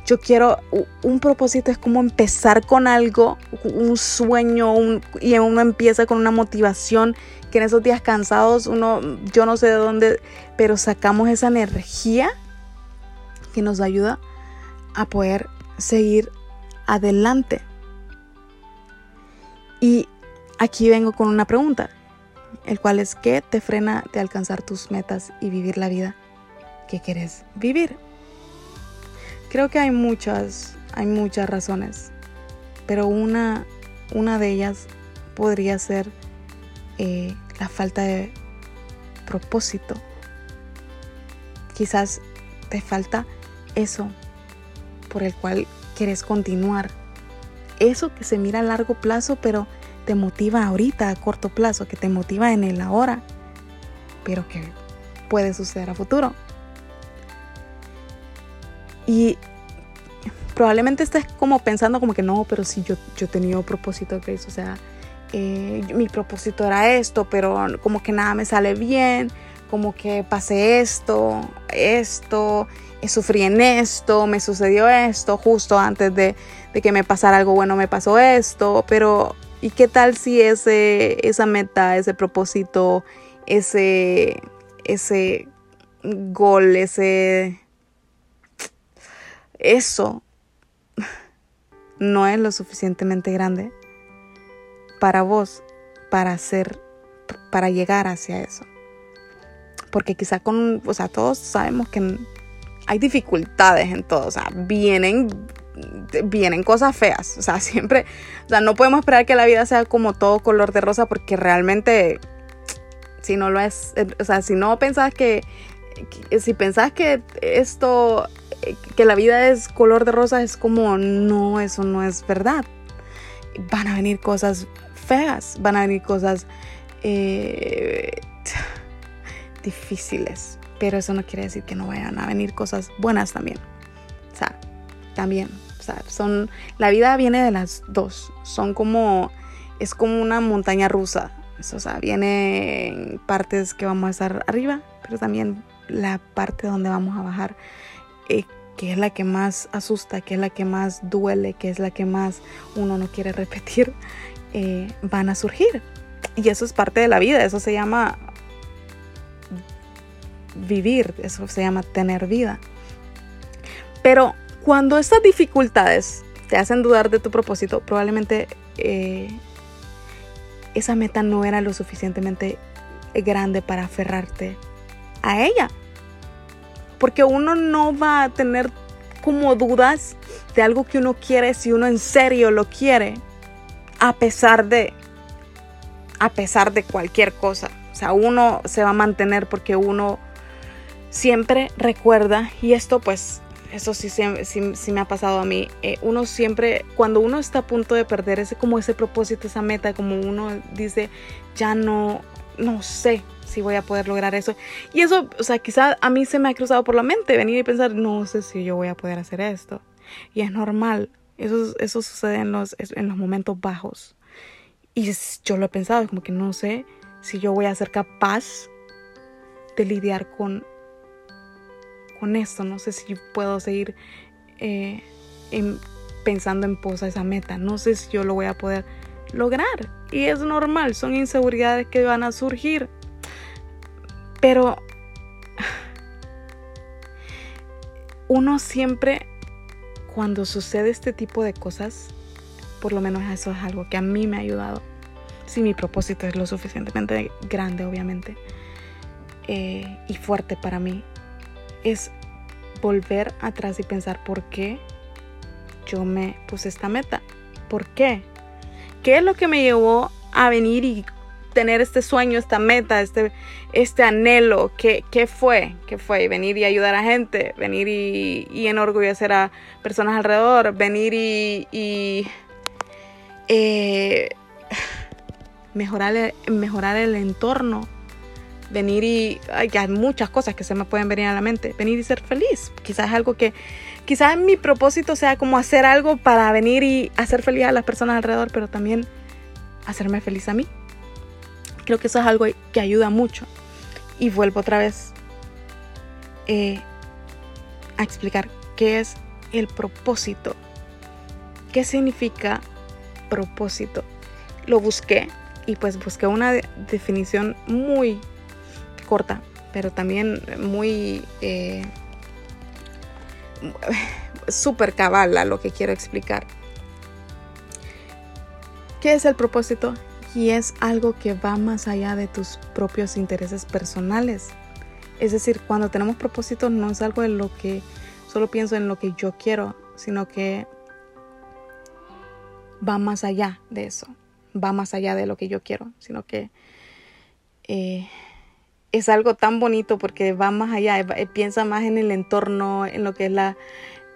Yo 0.05 0.19
quiero, 0.19 0.59
un 1.03 1.21
propósito 1.21 1.71
es 1.71 1.79
como 1.79 2.01
empezar 2.01 2.67
con 2.67 2.87
algo, 2.87 3.39
un 3.63 3.97
sueño, 3.97 4.75
y 5.21 5.39
uno 5.39 5.61
empieza 5.61 6.07
con 6.07 6.19
una 6.19 6.33
motivación 6.33 7.15
que 7.53 7.59
en 7.59 7.65
esos 7.65 7.83
días 7.83 8.01
cansados 8.01 8.67
uno, 8.67 9.01
yo 9.33 9.47
no 9.47 9.57
sé 9.57 9.67
de 9.67 9.75
dónde, 9.75 10.21
pero 10.57 10.77
sacamos 10.77 11.29
esa 11.29 11.49
energía 11.49 12.31
que 13.55 13.63
nos 13.63 13.81
ayuda 13.81 14.19
a 14.95 15.05
poder 15.05 15.49
seguir 15.79 16.31
adelante. 16.87 17.61
Y 19.81 20.09
aquí 20.59 20.89
vengo 20.91 21.13
con 21.13 21.29
una 21.29 21.45
pregunta, 21.45 21.91
el 22.67 22.81
cual 22.81 22.99
es 22.99 23.15
¿qué 23.15 23.43
te 23.43 23.61
frena 23.61 24.05
de 24.13 24.21
alcanzar 24.21 24.63
tus 24.63 24.91
metas 24.91 25.33
y 25.41 25.51
vivir 25.51 25.79
la 25.79 25.89
vida 25.89 26.17
que 26.89 27.01
quieres 27.01 27.45
vivir? 27.55 27.97
Creo 29.53 29.69
que 29.69 29.79
hay 29.79 29.91
muchas, 29.91 30.77
hay 30.95 31.05
muchas 31.05 31.47
razones, 31.47 32.11
pero 32.87 33.07
una, 33.07 33.67
una 34.15 34.39
de 34.39 34.49
ellas 34.49 34.87
podría 35.35 35.79
ser 35.79 36.11
eh, 36.97 37.37
la 37.61 37.69
falta 37.69 38.01
de 38.01 38.33
propósito. 39.27 39.95
Quizás 41.75 42.23
te 42.71 42.81
falta 42.81 43.27
eso 43.75 44.09
por 45.11 45.23
el 45.23 45.35
cual 45.35 45.67
quieres 45.99 46.23
continuar. 46.23 46.89
Eso 47.79 48.15
que 48.15 48.25
se 48.25 48.39
mira 48.39 48.61
a 48.61 48.63
largo 48.63 48.95
plazo, 48.95 49.37
pero 49.37 49.67
te 50.07 50.15
motiva 50.15 50.65
ahorita 50.65 51.11
a 51.11 51.15
corto 51.15 51.51
plazo, 51.51 51.87
que 51.87 51.99
te 51.99 52.09
motiva 52.09 52.55
en 52.55 52.65
el 52.65 52.81
ahora, 52.81 53.23
pero 54.25 54.49
que 54.49 54.65
puede 55.29 55.53
suceder 55.53 55.91
a 55.91 55.95
futuro. 55.95 56.33
Y 59.07 59.39
probablemente 60.55 61.03
estés 61.03 61.27
como 61.39 61.59
pensando 61.59 62.01
como 62.01 62.15
que 62.15 62.23
no, 62.23 62.45
pero 62.49 62.65
si 62.65 62.83
yo, 62.83 62.97
yo 63.17 63.27
he 63.27 63.29
tenido 63.29 63.63
propósito, 63.63 64.21
Grace, 64.25 64.47
o 64.49 64.51
sea, 64.51 64.77
eh, 65.33 65.83
mi 65.95 66.09
propósito 66.09 66.65
era 66.65 66.93
esto, 66.93 67.29
pero 67.29 67.67
como 67.83 68.03
que 68.03 68.13
nada 68.13 68.35
me 68.35 68.45
sale 68.45 68.75
bien, 68.75 69.31
como 69.71 69.95
que 69.95 70.25
pasé 70.29 70.81
esto, 70.81 71.41
esto, 71.73 72.69
sufrí 73.09 73.43
en 73.43 73.61
esto, 73.61 74.27
me 74.27 74.41
sucedió 74.41 74.89
esto, 74.89 75.39
justo 75.39 75.79
antes 75.79 76.15
de, 76.15 76.37
de, 76.75 76.83
que 76.83 76.93
me 76.93 77.05
pasara 77.05 77.39
algo 77.39 77.55
bueno 77.55 77.75
me 77.75 77.89
pasó 77.89 78.19
esto, 78.19 78.85
pero 78.87 79.35
¿y 79.63 79.71
qué 79.71 79.89
tal 79.89 80.17
si 80.17 80.43
ese, 80.43 81.27
esa 81.27 81.47
meta, 81.47 81.97
ese 81.97 82.13
propósito, 82.13 83.03
ese, 83.47 84.43
ese 84.85 85.49
gol, 86.05 86.77
ese 86.77 87.62
eso 89.62 90.23
no 91.99 92.26
es 92.26 92.38
lo 92.38 92.50
suficientemente 92.52 93.33
grande 93.33 93.73
para 95.00 95.23
vos 95.23 95.62
para 96.11 96.33
hacer 96.33 96.81
para 97.50 97.71
llegar 97.71 98.07
hacia 98.07 98.42
eso. 98.42 98.64
Porque 99.90 100.14
quizá 100.14 100.40
con, 100.40 100.83
o 100.85 100.95
sea, 100.95 101.09
todos 101.09 101.38
sabemos 101.38 101.88
que 101.88 102.19
hay 102.87 102.99
dificultades 102.99 103.92
en 103.92 104.02
todo, 104.02 104.26
o 104.26 104.31
sea, 104.31 104.49
vienen 104.54 105.28
vienen 106.25 106.62
cosas 106.64 106.95
feas, 106.95 107.38
o 107.38 107.42
sea, 107.42 107.61
siempre, 107.61 108.04
o 108.47 108.49
sea, 108.49 108.61
no 108.61 108.75
podemos 108.75 109.00
esperar 109.00 109.25
que 109.25 109.35
la 109.35 109.47
vida 109.47 109.64
sea 109.64 109.85
como 109.85 110.12
todo 110.12 110.40
color 110.40 110.73
de 110.73 110.81
rosa 110.81 111.07
porque 111.07 111.37
realmente 111.37 112.21
si 113.23 113.37
no 113.37 113.50
lo 113.50 113.61
es, 113.61 113.95
o 114.19 114.25
sea, 114.25 114.42
si 114.42 114.54
no 114.54 114.78
pensás 114.78 115.14
que, 115.14 115.42
que 116.28 116.40
si 116.40 116.54
pensás 116.54 116.92
que 116.92 117.23
esto 117.40 118.28
que 118.97 119.04
la 119.04 119.14
vida 119.14 119.49
es 119.49 119.69
color 119.69 120.04
de 120.04 120.12
rosa 120.12 120.42
es 120.42 120.57
como, 120.57 120.99
no, 120.99 121.61
eso 121.61 121.83
no 121.85 122.02
es 122.02 122.26
verdad. 122.26 122.64
Van 123.71 123.88
a 123.88 123.95
venir 123.95 124.21
cosas 124.21 124.66
feas, 124.95 125.57
van 125.61 125.76
a 125.76 125.81
venir 125.83 126.02
cosas 126.02 126.47
eh, 127.02 128.21
difíciles, 129.62 130.59
pero 130.78 130.99
eso 130.99 131.14
no 131.14 131.25
quiere 131.25 131.45
decir 131.45 131.64
que 131.64 131.75
no 131.75 131.88
vayan 131.88 132.19
a 132.19 132.26
venir 132.26 132.54
cosas 132.54 132.90
buenas 132.99 133.33
también. 133.33 133.59
O 134.33 134.37
sea, 134.37 134.59
también, 135.14 135.49
o 135.78 135.83
sea, 135.83 136.02
son, 136.07 136.50
la 136.78 136.90
vida 136.90 137.16
viene 137.16 137.42
de 137.42 137.50
las 137.50 137.83
dos, 137.88 138.33
son 138.45 138.75
como, 138.75 139.31
es 139.78 139.95
como 139.95 140.21
una 140.23 140.40
montaña 140.40 140.88
rusa, 140.88 141.33
o 141.75 141.78
sea, 141.78 142.00
viene 142.00 143.21
partes 143.26 143.75
que 143.75 143.87
vamos 143.87 144.09
a 144.09 144.11
estar 144.11 144.45
arriba, 144.49 144.81
pero 145.02 145.19
también 145.19 145.62
la 145.88 146.19
parte 146.35 146.66
donde 146.66 146.88
vamos 146.88 147.16
a 147.16 147.23
bajar 147.23 147.54
eh, 148.33 148.47
que 148.77 148.93
es 148.93 148.99
la 148.99 149.11
que 149.11 149.25
más 149.25 149.69
asusta, 149.73 150.23
que 150.23 150.35
es 150.35 150.41
la 150.41 150.49
que 150.49 150.65
más 150.65 151.01
duele, 151.09 151.53
que 151.53 151.69
es 151.69 151.79
la 151.79 151.91
que 151.91 152.07
más 152.07 152.41
uno 152.75 152.97
no 152.97 153.07
quiere 153.07 153.33
repetir, 153.33 153.93
eh, 154.55 154.89
van 155.03 155.29
a 155.29 155.35
surgir. 155.35 155.83
Y 156.37 156.49
eso 156.49 156.65
es 156.65 156.73
parte 156.73 157.01
de 157.01 157.09
la 157.09 157.19
vida, 157.19 157.45
eso 157.45 157.61
se 157.61 157.73
llama 157.73 158.19
vivir, 160.55 161.15
eso 161.23 161.47
se 161.49 161.61
llama 161.61 161.83
tener 161.83 162.27
vida. 162.27 162.59
Pero 164.03 164.35
cuando 164.62 164.99
estas 164.99 165.23
dificultades 165.23 166.23
te 166.49 166.57
hacen 166.57 166.83
dudar 166.83 167.11
de 167.11 167.19
tu 167.19 167.31
propósito, 167.31 167.81
probablemente 167.81 168.49
eh, 168.79 169.29
esa 170.75 170.95
meta 170.95 171.23
no 171.23 171.45
era 171.45 171.61
lo 171.61 171.75
suficientemente 171.75 172.59
grande 173.15 173.61
para 173.61 173.85
aferrarte 173.85 174.57
a 175.23 175.45
ella 175.45 175.69
porque 177.03 177.25
uno 177.25 177.57
no 177.57 177.99
va 177.99 178.23
a 178.23 178.29
tener 178.29 178.71
como 179.25 179.57
dudas 179.57 180.15
de 180.55 180.63
algo 180.63 180.85
que 180.85 180.99
uno 180.99 181.15
quiere 181.15 181.53
si 181.53 181.73
uno 181.73 181.89
en 181.89 181.99
serio 181.99 182.53
lo 182.53 182.67
quiere, 182.67 183.15
a 183.99 184.13
pesar 184.13 184.67
de, 184.67 184.93
a 186.21 186.29
pesar 186.29 186.73
de 186.73 186.85
cualquier 186.85 187.33
cosa. 187.33 187.71
O 187.91 187.97
sea, 187.97 188.13
uno 188.13 188.61
se 188.67 188.85
va 188.85 188.91
a 188.91 188.93
mantener 188.93 189.49
porque 189.49 189.75
uno 189.75 190.21
siempre 191.11 191.73
recuerda, 191.77 192.53
y 192.63 192.75
esto 192.75 193.01
pues, 193.01 193.41
eso 193.73 193.95
sí, 193.95 194.09
sí, 194.09 194.93
me 194.93 195.01
ha 195.01 195.05
pasado 195.05 195.41
a 195.41 195.45
mí, 195.45 195.67
eh, 195.83 195.97
uno 196.03 196.25
siempre, 196.25 196.85
cuando 196.95 197.19
uno 197.19 197.41
está 197.41 197.59
a 197.59 197.67
punto 197.67 197.97
de 197.97 198.05
perder 198.05 198.39
ese, 198.39 198.55
como 198.55 198.79
ese 198.79 198.95
propósito, 198.95 199.49
esa 199.49 199.61
meta, 199.61 199.93
como 199.93 200.21
uno 200.21 200.51
dice, 200.73 201.11
ya 201.57 201.75
no, 201.75 202.21
no 202.59 202.81
sé, 202.81 203.25
si 203.53 203.61
voy 203.61 203.75
a 203.77 203.83
poder 203.83 204.09
lograr 204.09 204.35
eso. 204.35 204.57
Y 204.93 205.01
eso, 205.01 205.29
o 205.39 205.43
sea, 205.45 205.59
quizá 205.59 205.97
a 206.01 206.11
mí 206.11 206.25
se 206.25 206.39
me 206.39 206.49
ha 206.49 206.55
cruzado 206.55 206.83
por 206.85 206.95
la 206.95 207.03
mente 207.03 207.37
venir 207.37 207.59
y 207.59 207.63
pensar, 207.63 207.95
no 207.95 208.27
sé 208.27 208.43
si 208.43 208.65
yo 208.65 208.77
voy 208.77 208.89
a 208.89 208.95
poder 208.95 209.19
hacer 209.19 209.41
esto. 209.41 209.81
Y 210.35 210.41
es 210.41 210.51
normal, 210.51 211.11
eso, 211.39 211.75
eso 211.79 212.03
sucede 212.03 212.37
en 212.37 212.53
los, 212.53 212.77
en 212.79 213.09
los 213.09 213.17
momentos 213.17 213.61
bajos. 213.61 214.17
Y 214.95 215.11
yo 215.45 215.57
lo 215.57 215.67
he 215.67 215.69
pensado, 215.69 216.07
como 216.07 216.23
que 216.23 216.33
no 216.33 216.53
sé 216.53 216.85
si 217.23 217.39
yo 217.39 217.53
voy 217.53 217.67
a 217.67 217.75
ser 217.75 217.91
capaz 217.91 218.69
de 219.77 219.85
lidiar 219.85 220.31
con, 220.37 220.65
con 222.21 222.37
esto. 222.37 222.65
No 222.65 222.79
sé 222.79 222.93
si 222.93 223.15
puedo 223.33 223.59
seguir 223.61 223.95
eh, 224.59 225.03
pensando 226.25 226.67
en 226.67 226.81
posa 226.81 227.07
esa 227.07 227.25
meta. 227.25 227.57
No 227.57 227.79
sé 227.79 227.97
si 227.97 228.11
yo 228.11 228.25
lo 228.25 228.35
voy 228.35 228.47
a 228.47 228.59
poder 228.59 228.85
lograr. 229.33 229.91
Y 230.11 230.25
es 230.25 230.41
normal, 230.41 230.95
son 230.95 231.15
inseguridades 231.15 231.87
que 231.87 232.05
van 232.05 232.23
a 232.23 232.33
surgir. 232.33 232.89
Pero 234.43 234.77
uno 238.27 238.59
siempre, 238.59 239.29
cuando 240.17 240.45
sucede 240.45 240.91
este 240.91 241.13
tipo 241.13 241.45
de 241.45 241.55
cosas, 241.55 242.09
por 242.81 242.93
lo 242.93 243.01
menos 243.01 243.23
eso 243.31 243.53
es 243.53 243.59
algo 243.59 243.89
que 243.89 243.97
a 243.97 244.03
mí 244.03 244.27
me 244.27 244.39
ha 244.39 244.41
ayudado. 244.41 244.83
Si 245.47 245.63
mi 245.63 245.75
propósito 245.75 246.27
es 246.27 246.35
lo 246.35 246.45
suficientemente 246.47 247.31
grande, 247.49 247.85
obviamente, 247.85 248.37
eh, 249.47 249.97
y 250.09 250.15
fuerte 250.17 250.57
para 250.57 250.81
mí, 250.81 251.05
es 251.85 252.11
volver 252.81 253.33
atrás 253.41 253.79
y 253.79 253.85
pensar 253.85 254.25
por 254.25 254.43
qué 254.51 254.81
yo 255.87 256.05
me 256.05 256.37
puse 256.49 256.69
esta 256.69 256.89
meta. 256.89 257.23
¿Por 257.69 257.87
qué? 257.91 258.23
¿Qué 259.05 259.19
es 259.19 259.23
lo 259.23 259.35
que 259.35 259.47
me 259.47 259.63
llevó 259.63 260.11
a 260.33 260.49
venir 260.51 260.85
y 260.85 261.05
tener 261.53 261.81
este 261.81 262.03
sueño, 262.03 262.39
esta 262.39 262.59
meta, 262.59 263.01
este, 263.01 263.33
este 263.73 264.03
anhelo? 264.03 264.73
¿Qué, 264.77 265.05
¿Qué, 265.11 265.27
fue? 265.27 265.75
¿Qué 265.87 265.99
fue? 265.99 266.29
Venir 266.29 266.59
y 266.59 266.65
ayudar 266.65 266.95
a 266.95 267.03
gente, 267.03 267.55
venir 267.57 267.89
y, 267.89 268.67
enorgullecer 268.67 269.33
a 269.33 269.51
personas 269.83 270.17
alrededor, 270.17 270.73
venir 270.75 271.15
y, 271.15 272.27
eh, 273.49 274.29
mejorar, 275.75 276.35
mejorar 276.49 276.97
el 276.97 277.15
entorno, 277.15 277.89
venir 278.71 279.05
y 279.05 279.41
hay 279.53 279.89
muchas 279.89 280.31
cosas 280.31 280.55
que 280.55 280.65
se 280.65 280.75
me 280.75 280.85
pueden 280.85 281.09
venir 281.09 281.27
a 281.27 281.35
la 281.35 281.41
mente, 281.41 281.75
venir 281.79 281.99
y 281.99 282.03
ser 282.03 282.21
feliz. 282.21 282.73
Quizás 282.83 283.13
algo 283.13 283.35
que, 283.35 283.53
quizás 284.05 284.37
mi 284.37 284.57
propósito 284.57 285.15
sea 285.15 285.37
como 285.37 285.59
hacer 285.59 285.85
algo 285.85 286.17
para 286.17 286.51
venir 286.53 286.83
y 286.83 287.13
hacer 287.17 287.43
feliz 287.43 287.65
a 287.65 287.73
las 287.73 287.85
personas 287.85 288.17
alrededor, 288.17 288.51
pero 288.53 288.69
también 288.69 289.07
hacerme 289.87 290.21
feliz 290.21 290.49
a 290.49 290.55
mí. 290.55 290.67
Creo 291.85 291.99
que 291.99 292.07
eso 292.07 292.21
es 292.21 292.27
algo 292.27 292.47
que 292.73 292.81
ayuda 292.81 293.11
mucho. 293.11 293.47
Y 294.19 294.31
vuelvo 294.31 294.61
otra 294.61 294.79
vez 294.79 295.12
eh, 296.47 296.81
a 297.97 298.03
explicar 298.03 298.49
qué 298.77 299.01
es 299.01 299.15
el 299.53 299.67
propósito. 299.67 300.55
¿Qué 301.73 301.85
significa 301.85 302.61
propósito? 303.29 304.05
Lo 304.67 304.79
busqué 304.81 305.29
y 305.67 305.77
pues 305.77 306.03
busqué 306.03 306.27
una 306.27 306.53
definición 306.91 307.57
muy 307.67 308.21
corta, 309.09 309.41
pero 309.73 309.91
también 309.91 310.43
muy 310.59 311.25
eh, 311.41 311.83
súper 314.49 314.95
cabal 314.95 315.37
a 315.37 315.45
lo 315.45 315.61
que 315.61 315.71
quiero 315.71 315.93
explicar. 315.93 316.47
¿Qué 319.01 319.15
es 319.15 319.25
el 319.25 319.35
propósito? 319.35 319.95
Y 320.35 320.51
es 320.51 320.75
algo 320.81 321.15
que 321.19 321.35
va 321.35 321.57
más 321.57 321.89
allá 321.89 322.17
de 322.17 322.27
tus 322.27 322.59
propios 322.75 323.17
intereses 323.17 323.65
personales. 323.65 324.49
Es 325.21 325.33
decir, 325.33 325.61
cuando 325.61 325.91
tenemos 325.91 326.17
propósito 326.17 326.71
no 326.71 326.91
es 326.91 327.03
algo 327.03 327.23
en 327.23 327.39
lo 327.39 327.55
que 327.57 327.83
solo 328.33 328.51
pienso 328.51 328.77
en 328.77 328.89
lo 328.89 328.99
que 328.99 329.12
yo 329.17 329.33
quiero, 329.37 329.77
sino 329.95 330.27
que 330.27 330.67
va 332.87 332.99
más 332.99 333.25
allá 333.25 333.61
de 333.71 333.85
eso, 333.85 334.07
va 334.57 334.73
más 334.73 334.95
allá 334.95 335.15
de 335.15 335.27
lo 335.27 335.37
que 335.37 335.49
yo 335.49 335.62
quiero, 335.62 335.93
sino 335.99 336.25
que 336.25 336.51
eh, 337.69 338.09
es 338.91 339.09
algo 339.09 339.35
tan 339.35 339.61
bonito 339.61 339.99
porque 339.99 340.33
va 340.33 340.51
más 340.51 340.73
allá, 340.73 340.99
eh, 341.01 341.27
piensa 341.27 341.65
más 341.65 341.85
en 341.85 341.99
el 341.99 342.11
entorno, 342.11 342.87
en 342.87 343.05
lo 343.05 343.15
que 343.15 343.27
es 343.27 343.33
la, 343.33 343.57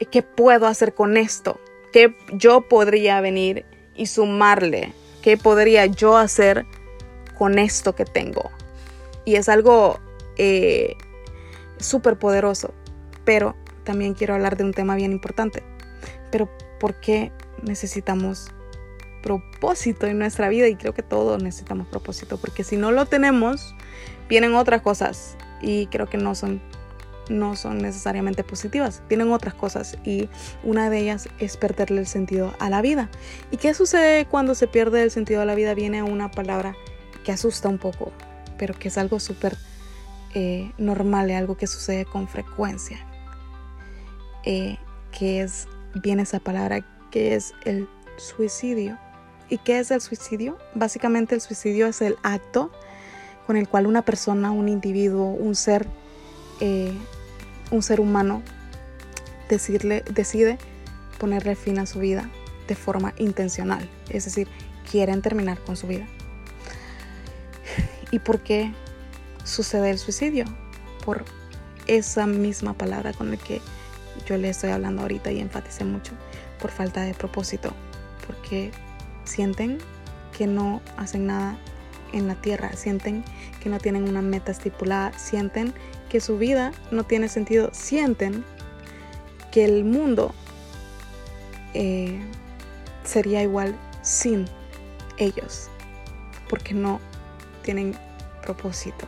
eh, 0.01 0.07
qué 0.07 0.23
puedo 0.23 0.67
hacer 0.67 0.95
con 0.95 1.17
esto, 1.17 1.61
qué 1.93 2.17
yo 2.33 2.63
podría 2.63 3.21
venir 3.21 3.65
y 3.95 4.07
sumarle, 4.07 4.93
qué 5.27 5.37
podría 5.37 5.87
yo 5.87 6.17
hacer 6.17 6.67
con 7.37 7.59
esto 7.59 7.97
que 7.97 8.05
tengo. 8.05 8.49
Y 9.25 9.35
es 9.35 9.49
algo 9.49 9.99
eh, 10.37 10.95
súper 11.79 12.17
poderoso, 12.17 12.73
pero 13.25 13.57
también 13.83 14.15
quiero 14.15 14.35
hablar 14.35 14.57
de 14.57 14.63
un 14.63 14.73
tema 14.73 14.95
bien 14.95 15.11
importante. 15.11 15.65
Pero 16.31 16.49
¿por 16.79 17.01
qué 17.01 17.33
necesitamos 17.61 18.53
propósito 19.21 20.07
en 20.07 20.21
nuestra 20.21 20.49
vida? 20.49 20.69
Y 20.69 20.77
creo 20.77 20.95
que 20.95 21.03
todos 21.03 21.43
necesitamos 21.43 21.89
propósito, 21.89 22.37
porque 22.37 22.63
si 22.63 22.77
no 22.77 22.93
lo 22.93 23.07
tenemos, 23.07 23.75
vienen 24.29 24.55
otras 24.55 24.81
cosas 24.81 25.37
y 25.61 25.89
creo 25.89 26.07
que 26.07 26.19
no 26.19 26.37
son 26.37 26.63
no 27.29 27.57
son 27.57 27.79
necesariamente 27.79 28.45
positivas, 28.45 29.03
vienen 29.09 29.33
otras 29.33 29.55
cosas 29.55 29.97
y 30.05 30.29
una 30.63 30.91
de 30.91 30.99
ellas 30.99 31.29
es 31.39 31.57
perderle 31.57 32.01
el 32.01 32.07
sentido 32.07 32.55
a 32.59 32.71
la 32.71 32.83
vida. 32.83 33.09
¿Y 33.51 33.57
qué 33.57 33.75
sucede 33.75 34.27
cuando 34.27 34.55
se 34.55 34.67
pierde 34.67 35.03
el 35.03 35.11
sentido 35.11 35.43
a 35.43 35.45
la 35.45 35.55
vida? 35.55 35.75
Viene 35.75 36.03
una 36.03 36.31
palabra 36.31 36.77
que 37.25 37.33
asusta 37.33 37.69
un 37.69 37.79
poco, 37.79 38.13
pero 38.59 38.75
que 38.79 38.89
es 38.89 38.99
algo 38.99 39.21
súper 39.21 39.57
eh, 40.35 40.73
normal, 40.79 41.31
algo 41.31 41.57
que 41.57 41.67
sucede 41.67 42.05
con 42.05 42.29
frecuencia. 42.29 42.99
Eh, 44.45 44.79
que 45.11 45.43
es, 45.43 45.67
viene 45.95 46.23
esa 46.23 46.39
palabra 46.39 46.85
que 47.11 47.35
es 47.35 47.55
el 47.65 47.89
suicidio. 48.17 48.99
¿Y 49.49 49.59
qué 49.59 49.79
es 49.79 49.91
el 49.91 50.01
suicidio? 50.01 50.59
Básicamente 50.75 51.35
el 51.35 51.41
suicidio 51.41 51.87
es 51.87 52.03
el 52.03 52.17
acto 52.23 52.71
con 53.47 53.57
el 53.57 53.69
cual 53.69 53.87
una 53.87 54.03
persona, 54.03 54.51
un 54.51 54.69
individuo, 54.69 55.31
un 55.31 55.55
ser, 55.55 55.87
eh, 56.61 56.93
un 57.71 57.83
ser 57.83 58.01
humano 58.01 58.43
decirle, 59.49 60.03
decide 60.11 60.59
ponerle 61.19 61.55
fin 61.57 61.79
a 61.79 61.87
su 61.87 61.99
vida 61.99 62.29
de 62.69 62.75
forma 62.75 63.15
intencional. 63.19 63.89
Es 64.09 64.25
decir, 64.25 64.49
quieren 64.91 65.23
terminar 65.23 65.59
con 65.61 65.77
su 65.77 65.87
vida. 65.87 66.07
¿Y 68.11 68.19
por 68.19 68.41
qué 68.41 68.73
sucede 69.45 69.91
el 69.91 69.99
suicidio? 69.99 70.45
Por 71.05 71.25
esa 71.87 72.27
misma 72.27 72.75
palabra 72.75 73.13
con 73.13 73.31
la 73.31 73.37
que 73.37 73.61
yo 74.27 74.37
le 74.37 74.49
estoy 74.49 74.71
hablando 74.71 75.03
ahorita 75.03 75.31
y 75.31 75.41
enfaticé 75.41 75.85
mucho, 75.85 76.13
por 76.61 76.71
falta 76.71 77.03
de 77.03 77.15
propósito, 77.15 77.73
porque 78.27 78.71
sienten 79.25 79.79
que 80.37 80.47
no 80.47 80.81
hacen 80.97 81.27
nada 81.27 81.59
en 82.13 82.27
la 82.27 82.35
tierra, 82.37 82.73
sienten 82.75 83.25
que 83.63 83.69
no 83.69 83.79
tienen 83.79 84.09
una 84.09 84.23
meta 84.23 84.53
estipulada, 84.53 85.17
sienten 85.19 85.75
que 86.09 86.21
su 86.21 86.39
vida 86.39 86.73
no 86.91 87.05
tiene 87.05 87.29
sentido, 87.29 87.71
sienten 87.73 88.45
que 89.51 89.65
el 89.65 89.85
mundo 89.85 90.35
eh, 91.75 92.21
sería 93.05 93.43
igual 93.43 93.75
sin 94.03 94.47
ellos, 95.19 95.69
porque 96.49 96.75
no 96.75 97.01
tienen 97.63 97.97
propósito. 98.43 99.07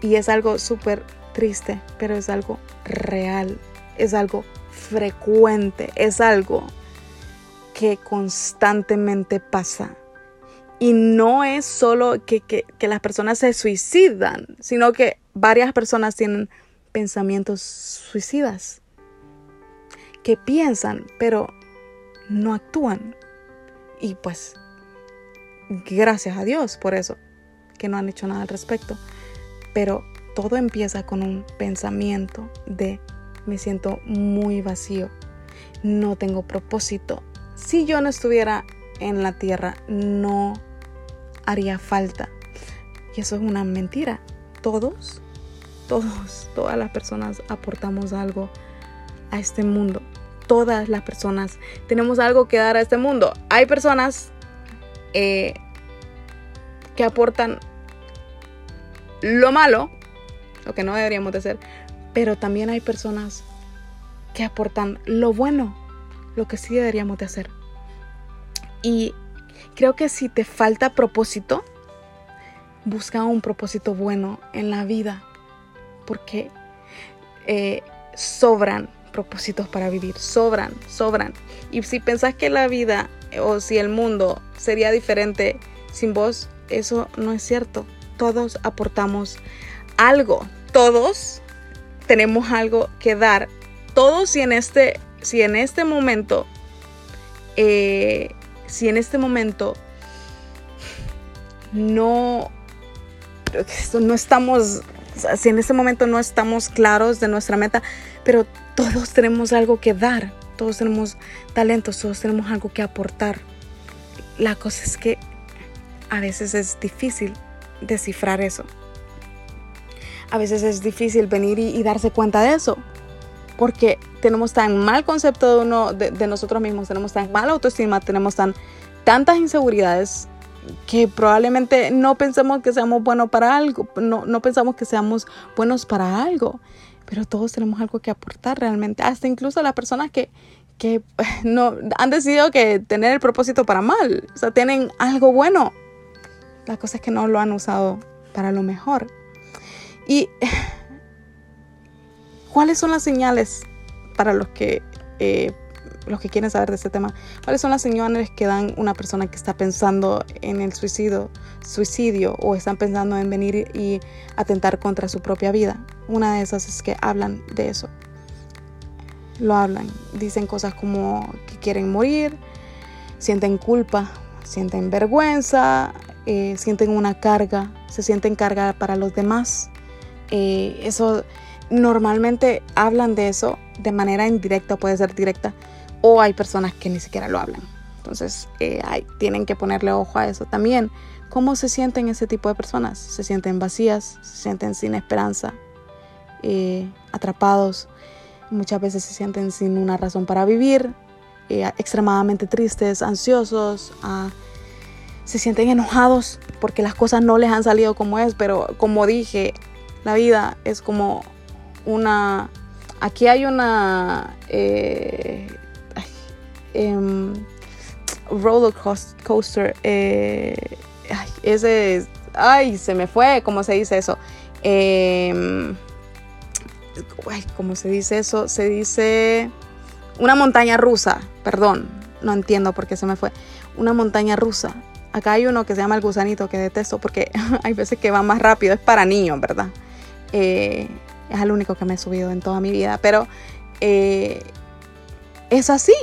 Y 0.00 0.14
es 0.16 0.28
algo 0.28 0.58
súper 0.58 1.02
triste, 1.32 1.80
pero 1.98 2.16
es 2.16 2.28
algo 2.28 2.58
real, 2.84 3.58
es 3.96 4.14
algo 4.14 4.44
frecuente, 4.70 5.90
es 5.96 6.20
algo 6.20 6.66
que 7.74 7.96
constantemente 7.96 9.40
pasa 9.40 9.96
y 10.78 10.92
no 10.92 11.44
es 11.44 11.64
solo 11.64 12.24
que, 12.24 12.64
las 12.80 13.00
personas 13.00 13.38
se 13.38 13.52
suicidan, 13.52 14.46
sino 14.60 14.92
que 14.92 15.18
varias 15.40 15.72
personas 15.72 16.16
tienen 16.16 16.48
pensamientos 16.92 17.60
suicidas, 17.60 18.80
que 20.22 20.36
piensan, 20.36 21.06
pero 21.18 21.48
no 22.28 22.54
actúan. 22.54 23.14
Y 24.00 24.14
pues, 24.14 24.54
gracias 25.86 26.36
a 26.36 26.44
Dios 26.44 26.76
por 26.76 26.94
eso, 26.94 27.16
que 27.78 27.88
no 27.88 27.96
han 27.96 28.08
hecho 28.08 28.26
nada 28.26 28.42
al 28.42 28.48
respecto. 28.48 28.96
Pero 29.74 30.04
todo 30.34 30.56
empieza 30.56 31.04
con 31.04 31.22
un 31.22 31.44
pensamiento 31.58 32.50
de 32.66 33.00
me 33.46 33.58
siento 33.58 34.00
muy 34.04 34.60
vacío, 34.60 35.08
no 35.82 36.16
tengo 36.16 36.42
propósito. 36.42 37.22
Si 37.56 37.86
yo 37.86 38.00
no 38.00 38.08
estuviera 38.08 38.64
en 39.00 39.22
la 39.22 39.38
tierra, 39.38 39.76
no 39.88 40.54
haría 41.46 41.78
falta. 41.78 42.28
Y 43.16 43.20
eso 43.20 43.36
es 43.36 43.42
una 43.42 43.64
mentira. 43.64 44.20
Todos, 44.60 45.22
todos, 45.88 46.48
todas 46.54 46.76
las 46.76 46.90
personas 46.90 47.42
aportamos 47.48 48.12
algo 48.12 48.50
a 49.30 49.38
este 49.38 49.64
mundo. 49.64 50.02
Todas 50.46 50.88
las 50.88 51.02
personas 51.02 51.58
tenemos 51.88 52.18
algo 52.18 52.48
que 52.48 52.58
dar 52.58 52.76
a 52.76 52.80
este 52.80 52.96
mundo. 52.96 53.34
Hay 53.50 53.66
personas 53.66 54.30
eh, 55.12 55.54
que 56.96 57.04
aportan 57.04 57.58
lo 59.20 59.52
malo, 59.52 59.90
lo 60.64 60.74
que 60.74 60.84
no 60.84 60.94
deberíamos 60.94 61.32
de 61.32 61.38
hacer, 61.38 61.58
pero 62.14 62.36
también 62.36 62.70
hay 62.70 62.80
personas 62.80 63.42
que 64.32 64.44
aportan 64.44 64.98
lo 65.04 65.32
bueno, 65.32 65.76
lo 66.36 66.46
que 66.46 66.56
sí 66.56 66.74
deberíamos 66.74 67.18
de 67.18 67.24
hacer. 67.26 67.50
Y 68.82 69.12
Creo 69.78 69.94
que 69.94 70.08
si 70.08 70.28
te 70.28 70.42
falta 70.42 70.90
propósito, 70.96 71.64
busca 72.84 73.22
un 73.22 73.40
propósito 73.40 73.94
bueno 73.94 74.40
en 74.52 74.70
la 74.70 74.84
vida, 74.84 75.22
porque 76.08 76.50
eh, 77.46 77.82
sobran 78.14 78.88
propósitos 79.12 79.68
para 79.68 79.90
vivir, 79.90 80.16
sobran, 80.16 80.72
sobran. 80.88 81.34
Y 81.70 81.82
si 81.82 82.00
pensás 82.00 82.34
que 82.34 82.48
la 82.48 82.66
vida 82.66 83.10
o 83.40 83.60
si 83.60 83.76
el 83.76 83.90
mundo 83.90 84.40
sería 84.56 84.90
diferente 84.90 85.60
sin 85.92 86.14
vos, 86.14 86.48
eso 86.70 87.08
no 87.18 87.32
es 87.32 87.42
cierto. 87.42 87.84
Todos 88.16 88.58
aportamos 88.62 89.36
algo, 89.98 90.46
todos, 90.72 91.42
tenemos 92.06 92.50
algo 92.50 92.88
que 92.98 93.14
dar. 93.14 93.48
Todos 93.92 94.30
si 94.30 94.40
en 94.40 94.52
este, 94.52 94.98
si 95.20 95.42
en 95.42 95.56
este 95.56 95.84
momento, 95.84 96.46
eh, 97.56 98.30
si 98.66 98.88
en 98.88 98.96
este 98.96 99.18
momento 99.18 99.74
no, 101.72 102.50
no 104.00 104.14
estamos, 104.14 104.82
si 105.36 105.48
en 105.48 105.58
este 105.58 105.72
momento 105.72 106.06
no 106.06 106.18
estamos 106.18 106.68
claros 106.68 107.20
de 107.20 107.28
nuestra 107.28 107.56
meta, 107.56 107.82
pero 108.24 108.46
todos 108.74 109.10
tenemos 109.10 109.52
algo 109.52 109.80
que 109.80 109.94
dar, 109.94 110.32
todos 110.56 110.78
tenemos 110.78 111.16
talentos, 111.54 111.98
todos 111.98 112.20
tenemos 112.20 112.50
algo 112.50 112.70
que 112.72 112.82
aportar. 112.82 113.40
La 114.38 114.54
cosa 114.54 114.84
es 114.84 114.96
que 114.96 115.18
a 116.10 116.20
veces 116.20 116.54
es 116.54 116.78
difícil 116.80 117.32
descifrar 117.80 118.40
eso. 118.40 118.64
A 120.30 120.38
veces 120.38 120.62
es 120.62 120.82
difícil 120.82 121.26
venir 121.26 121.58
y, 121.58 121.82
darse 121.82 122.10
cuenta 122.10 122.42
de 122.42 122.54
eso. 122.54 122.76
Porque 123.56 123.98
tenemos 124.20 124.52
tan 124.52 124.78
mal 124.78 125.04
concepto 125.04 125.56
de, 125.56 125.62
uno, 125.64 125.92
de, 125.92 126.26
nosotros 126.26 126.62
mismos, 126.62 126.86
tenemos 126.86 127.12
tan 127.12 127.32
mala 127.32 127.52
autoestima, 127.52 127.98
tenemos 128.00 128.36
tan, 128.36 128.54
tantas 129.04 129.38
inseguridades 129.38 130.28
que 130.86 131.08
probablemente 131.08 131.90
no 131.90 132.16
pensemos 132.16 132.62
que 132.62 132.72
seamos 132.72 133.02
buenos 133.02 133.30
para 133.30 133.56
algo, 133.56 133.88
no, 133.96 134.26
no 134.26 134.40
pensamos 134.40 134.76
que 134.76 134.84
seamos 134.84 135.26
buenos 135.56 135.86
para 135.86 136.22
algo, 136.22 136.60
pero 137.06 137.24
todos 137.24 137.52
tenemos 137.52 137.80
algo 137.80 138.00
que 138.00 138.10
aportar 138.10 138.58
realmente, 138.58 139.02
hasta 139.02 139.26
incluso 139.26 139.62
las 139.62 139.72
personas 139.72 140.10
que, 140.10 140.30
que 140.78 141.02
no 141.44 141.76
han 141.96 142.10
decidido 142.10 142.50
que 142.50 142.78
tener 142.78 143.12
el 143.12 143.20
propósito 143.20 143.64
para 143.64 143.82
mal, 143.82 144.26
o 144.34 144.38
sea, 144.38 144.50
tienen 144.50 144.90
algo 144.98 145.32
bueno 145.32 145.72
la 146.68 146.76
cosa 146.76 146.98
es 146.98 147.02
que 147.02 147.10
no 147.10 147.26
lo 147.26 147.40
han 147.40 147.50
usado 147.52 147.98
para 148.34 148.52
lo 148.52 148.62
mejor. 148.62 149.06
¿Y 150.06 150.28
cuáles 152.52 152.78
son 152.78 152.90
las 152.90 153.02
señales 153.02 153.62
para 154.16 154.34
los 154.34 154.48
que, 154.48 154.82
eh, 155.18 155.52
los 156.08 156.20
que 156.20 156.28
quieren 156.28 156.50
saber 156.50 156.70
de 156.70 156.76
este 156.76 156.90
tema? 156.90 157.14
¿Cuáles 157.44 157.60
son 157.60 157.70
las 157.70 157.82
señales 157.82 158.30
que 158.30 158.46
dan 158.46 158.74
una 158.76 158.94
persona 158.94 159.26
que 159.26 159.36
está 159.36 159.56
pensando 159.56 160.24
en 160.42 160.60
el 160.60 160.72
suicidio, 160.72 161.30
suicidio 161.64 162.34
o 162.40 162.54
están 162.54 162.76
pensando 162.76 163.16
en 163.16 163.30
venir 163.30 163.70
y 163.74 164.00
atentar 164.36 164.78
contra 164.78 165.08
su 165.08 165.20
propia 165.20 165.52
vida? 165.52 165.84
Una 166.08 166.34
de 166.34 166.42
esas 166.42 166.68
es 166.68 166.82
que 166.82 166.96
hablan 167.00 167.42
de 167.54 167.68
eso. 167.68 167.88
Lo 169.40 169.54
hablan. 169.54 169.88
Dicen 170.14 170.46
cosas 170.46 170.74
como 170.74 171.32
que 171.46 171.58
quieren 171.58 171.90
morir, 171.92 172.36
sienten 173.18 173.58
culpa, 173.58 174.10
sienten 174.44 174.90
vergüenza, 174.90 175.92
eh, 176.26 176.54
sienten 176.58 176.90
una 176.90 177.20
carga, 177.20 177.70
se 177.88 178.02
sienten 178.02 178.34
carga 178.34 178.72
para 178.72 178.96
los 178.96 179.14
demás. 179.14 179.70
Eh, 180.30 180.80
eso 180.82 181.24
normalmente 181.70 182.62
hablan 182.74 183.14
de 183.14 183.28
eso 183.28 183.58
de 183.78 183.92
manera 183.92 184.26
indirecta, 184.26 184.76
puede 184.76 184.96
ser 184.96 185.14
directa, 185.14 185.54
o 186.00 186.20
hay 186.20 186.32
personas 186.32 186.72
que 186.74 186.90
ni 186.90 187.00
siquiera 187.00 187.28
lo 187.28 187.38
hablan. 187.38 187.62
Entonces 187.98 188.48
eh, 188.60 188.80
tienen 189.18 189.46
que 189.46 189.56
ponerle 189.56 189.92
ojo 189.92 190.18
a 190.18 190.28
eso 190.28 190.44
también. 190.44 190.90
¿Cómo 191.28 191.56
se 191.56 191.68
sienten 191.68 192.08
ese 192.08 192.26
tipo 192.26 192.48
de 192.48 192.54
personas? 192.54 192.98
Se 192.98 193.22
sienten 193.22 193.58
vacías, 193.58 194.18
se 194.22 194.42
sienten 194.42 194.74
sin 194.74 194.94
esperanza, 194.94 195.52
atrapados, 197.12 197.88
muchas 198.50 198.80
veces 198.80 199.04
se 199.04 199.12
sienten 199.12 199.52
sin 199.52 199.76
una 199.76 199.98
razón 199.98 200.24
para 200.24 200.46
vivir, 200.46 200.94
extremadamente 201.48 202.46
tristes, 202.46 203.02
ansiosos. 203.02 203.92
Uh, 204.02 204.30
se 205.24 205.38
sienten 205.38 205.68
enojados 205.68 206.40
porque 206.60 206.82
las 206.82 206.94
cosas 206.94 207.22
no 207.22 207.38
les 207.38 207.50
han 207.50 207.62
salido 207.62 207.94
como 207.94 208.18
es, 208.18 208.34
pero 208.34 208.74
como 208.78 209.06
dije, 209.06 209.54
la 210.04 210.14
vida 210.14 210.56
es 210.64 210.80
como 210.80 211.22
una... 211.84 212.50
Aquí 213.00 213.26
hay 213.26 213.44
una... 213.44 214.36
Eh, 214.48 215.54
em, 216.74 217.34
roller 218.30 218.74
coaster. 219.24 219.74
Eh, 219.82 220.54
ay, 221.10 221.28
ese 221.42 222.06
Ay, 222.34 222.78
se 222.78 222.94
me 222.94 223.06
fue, 223.06 223.42
¿cómo 223.42 223.64
se 223.64 223.72
dice 223.72 223.98
eso? 223.98 224.16
Eh, 224.62 225.74
¿Cómo 227.56 227.74
se 227.74 227.88
dice 227.88 228.18
eso? 228.18 228.48
Se 228.48 228.68
dice 228.68 229.50
una 230.18 230.34
montaña 230.34 230.76
rusa, 230.76 231.20
perdón, 231.42 231.88
no 232.22 232.32
entiendo 232.32 232.72
por 232.72 232.86
qué 232.86 232.96
se 232.96 233.06
me 233.06 233.16
fue. 233.16 233.32
Una 233.76 233.92
montaña 233.92 234.36
rusa. 234.36 234.74
Acá 235.12 235.32
hay 235.32 235.46
uno 235.46 235.64
que 235.64 235.74
se 235.74 235.80
llama 235.80 235.96
el 235.96 236.00
gusanito 236.00 236.48
que 236.48 236.58
detesto 236.58 236.98
porque 236.98 237.30
hay 237.64 237.72
veces 237.72 237.98
que 237.98 238.10
va 238.10 238.22
más 238.22 238.40
rápido. 238.40 238.74
Es 238.74 238.80
para 238.80 239.04
niños, 239.04 239.40
¿verdad? 239.40 239.68
Eh, 240.32 240.88
es 241.30 241.40
el 241.40 241.50
único 241.50 241.74
que 241.74 241.84
me 241.84 241.94
he 241.94 241.98
subido 241.98 242.30
en 242.30 242.40
toda 242.40 242.60
mi 242.60 242.70
vida. 242.70 242.98
Pero 243.02 243.26
eh, 243.80 244.42
es 245.50 245.70
así. 245.70 245.94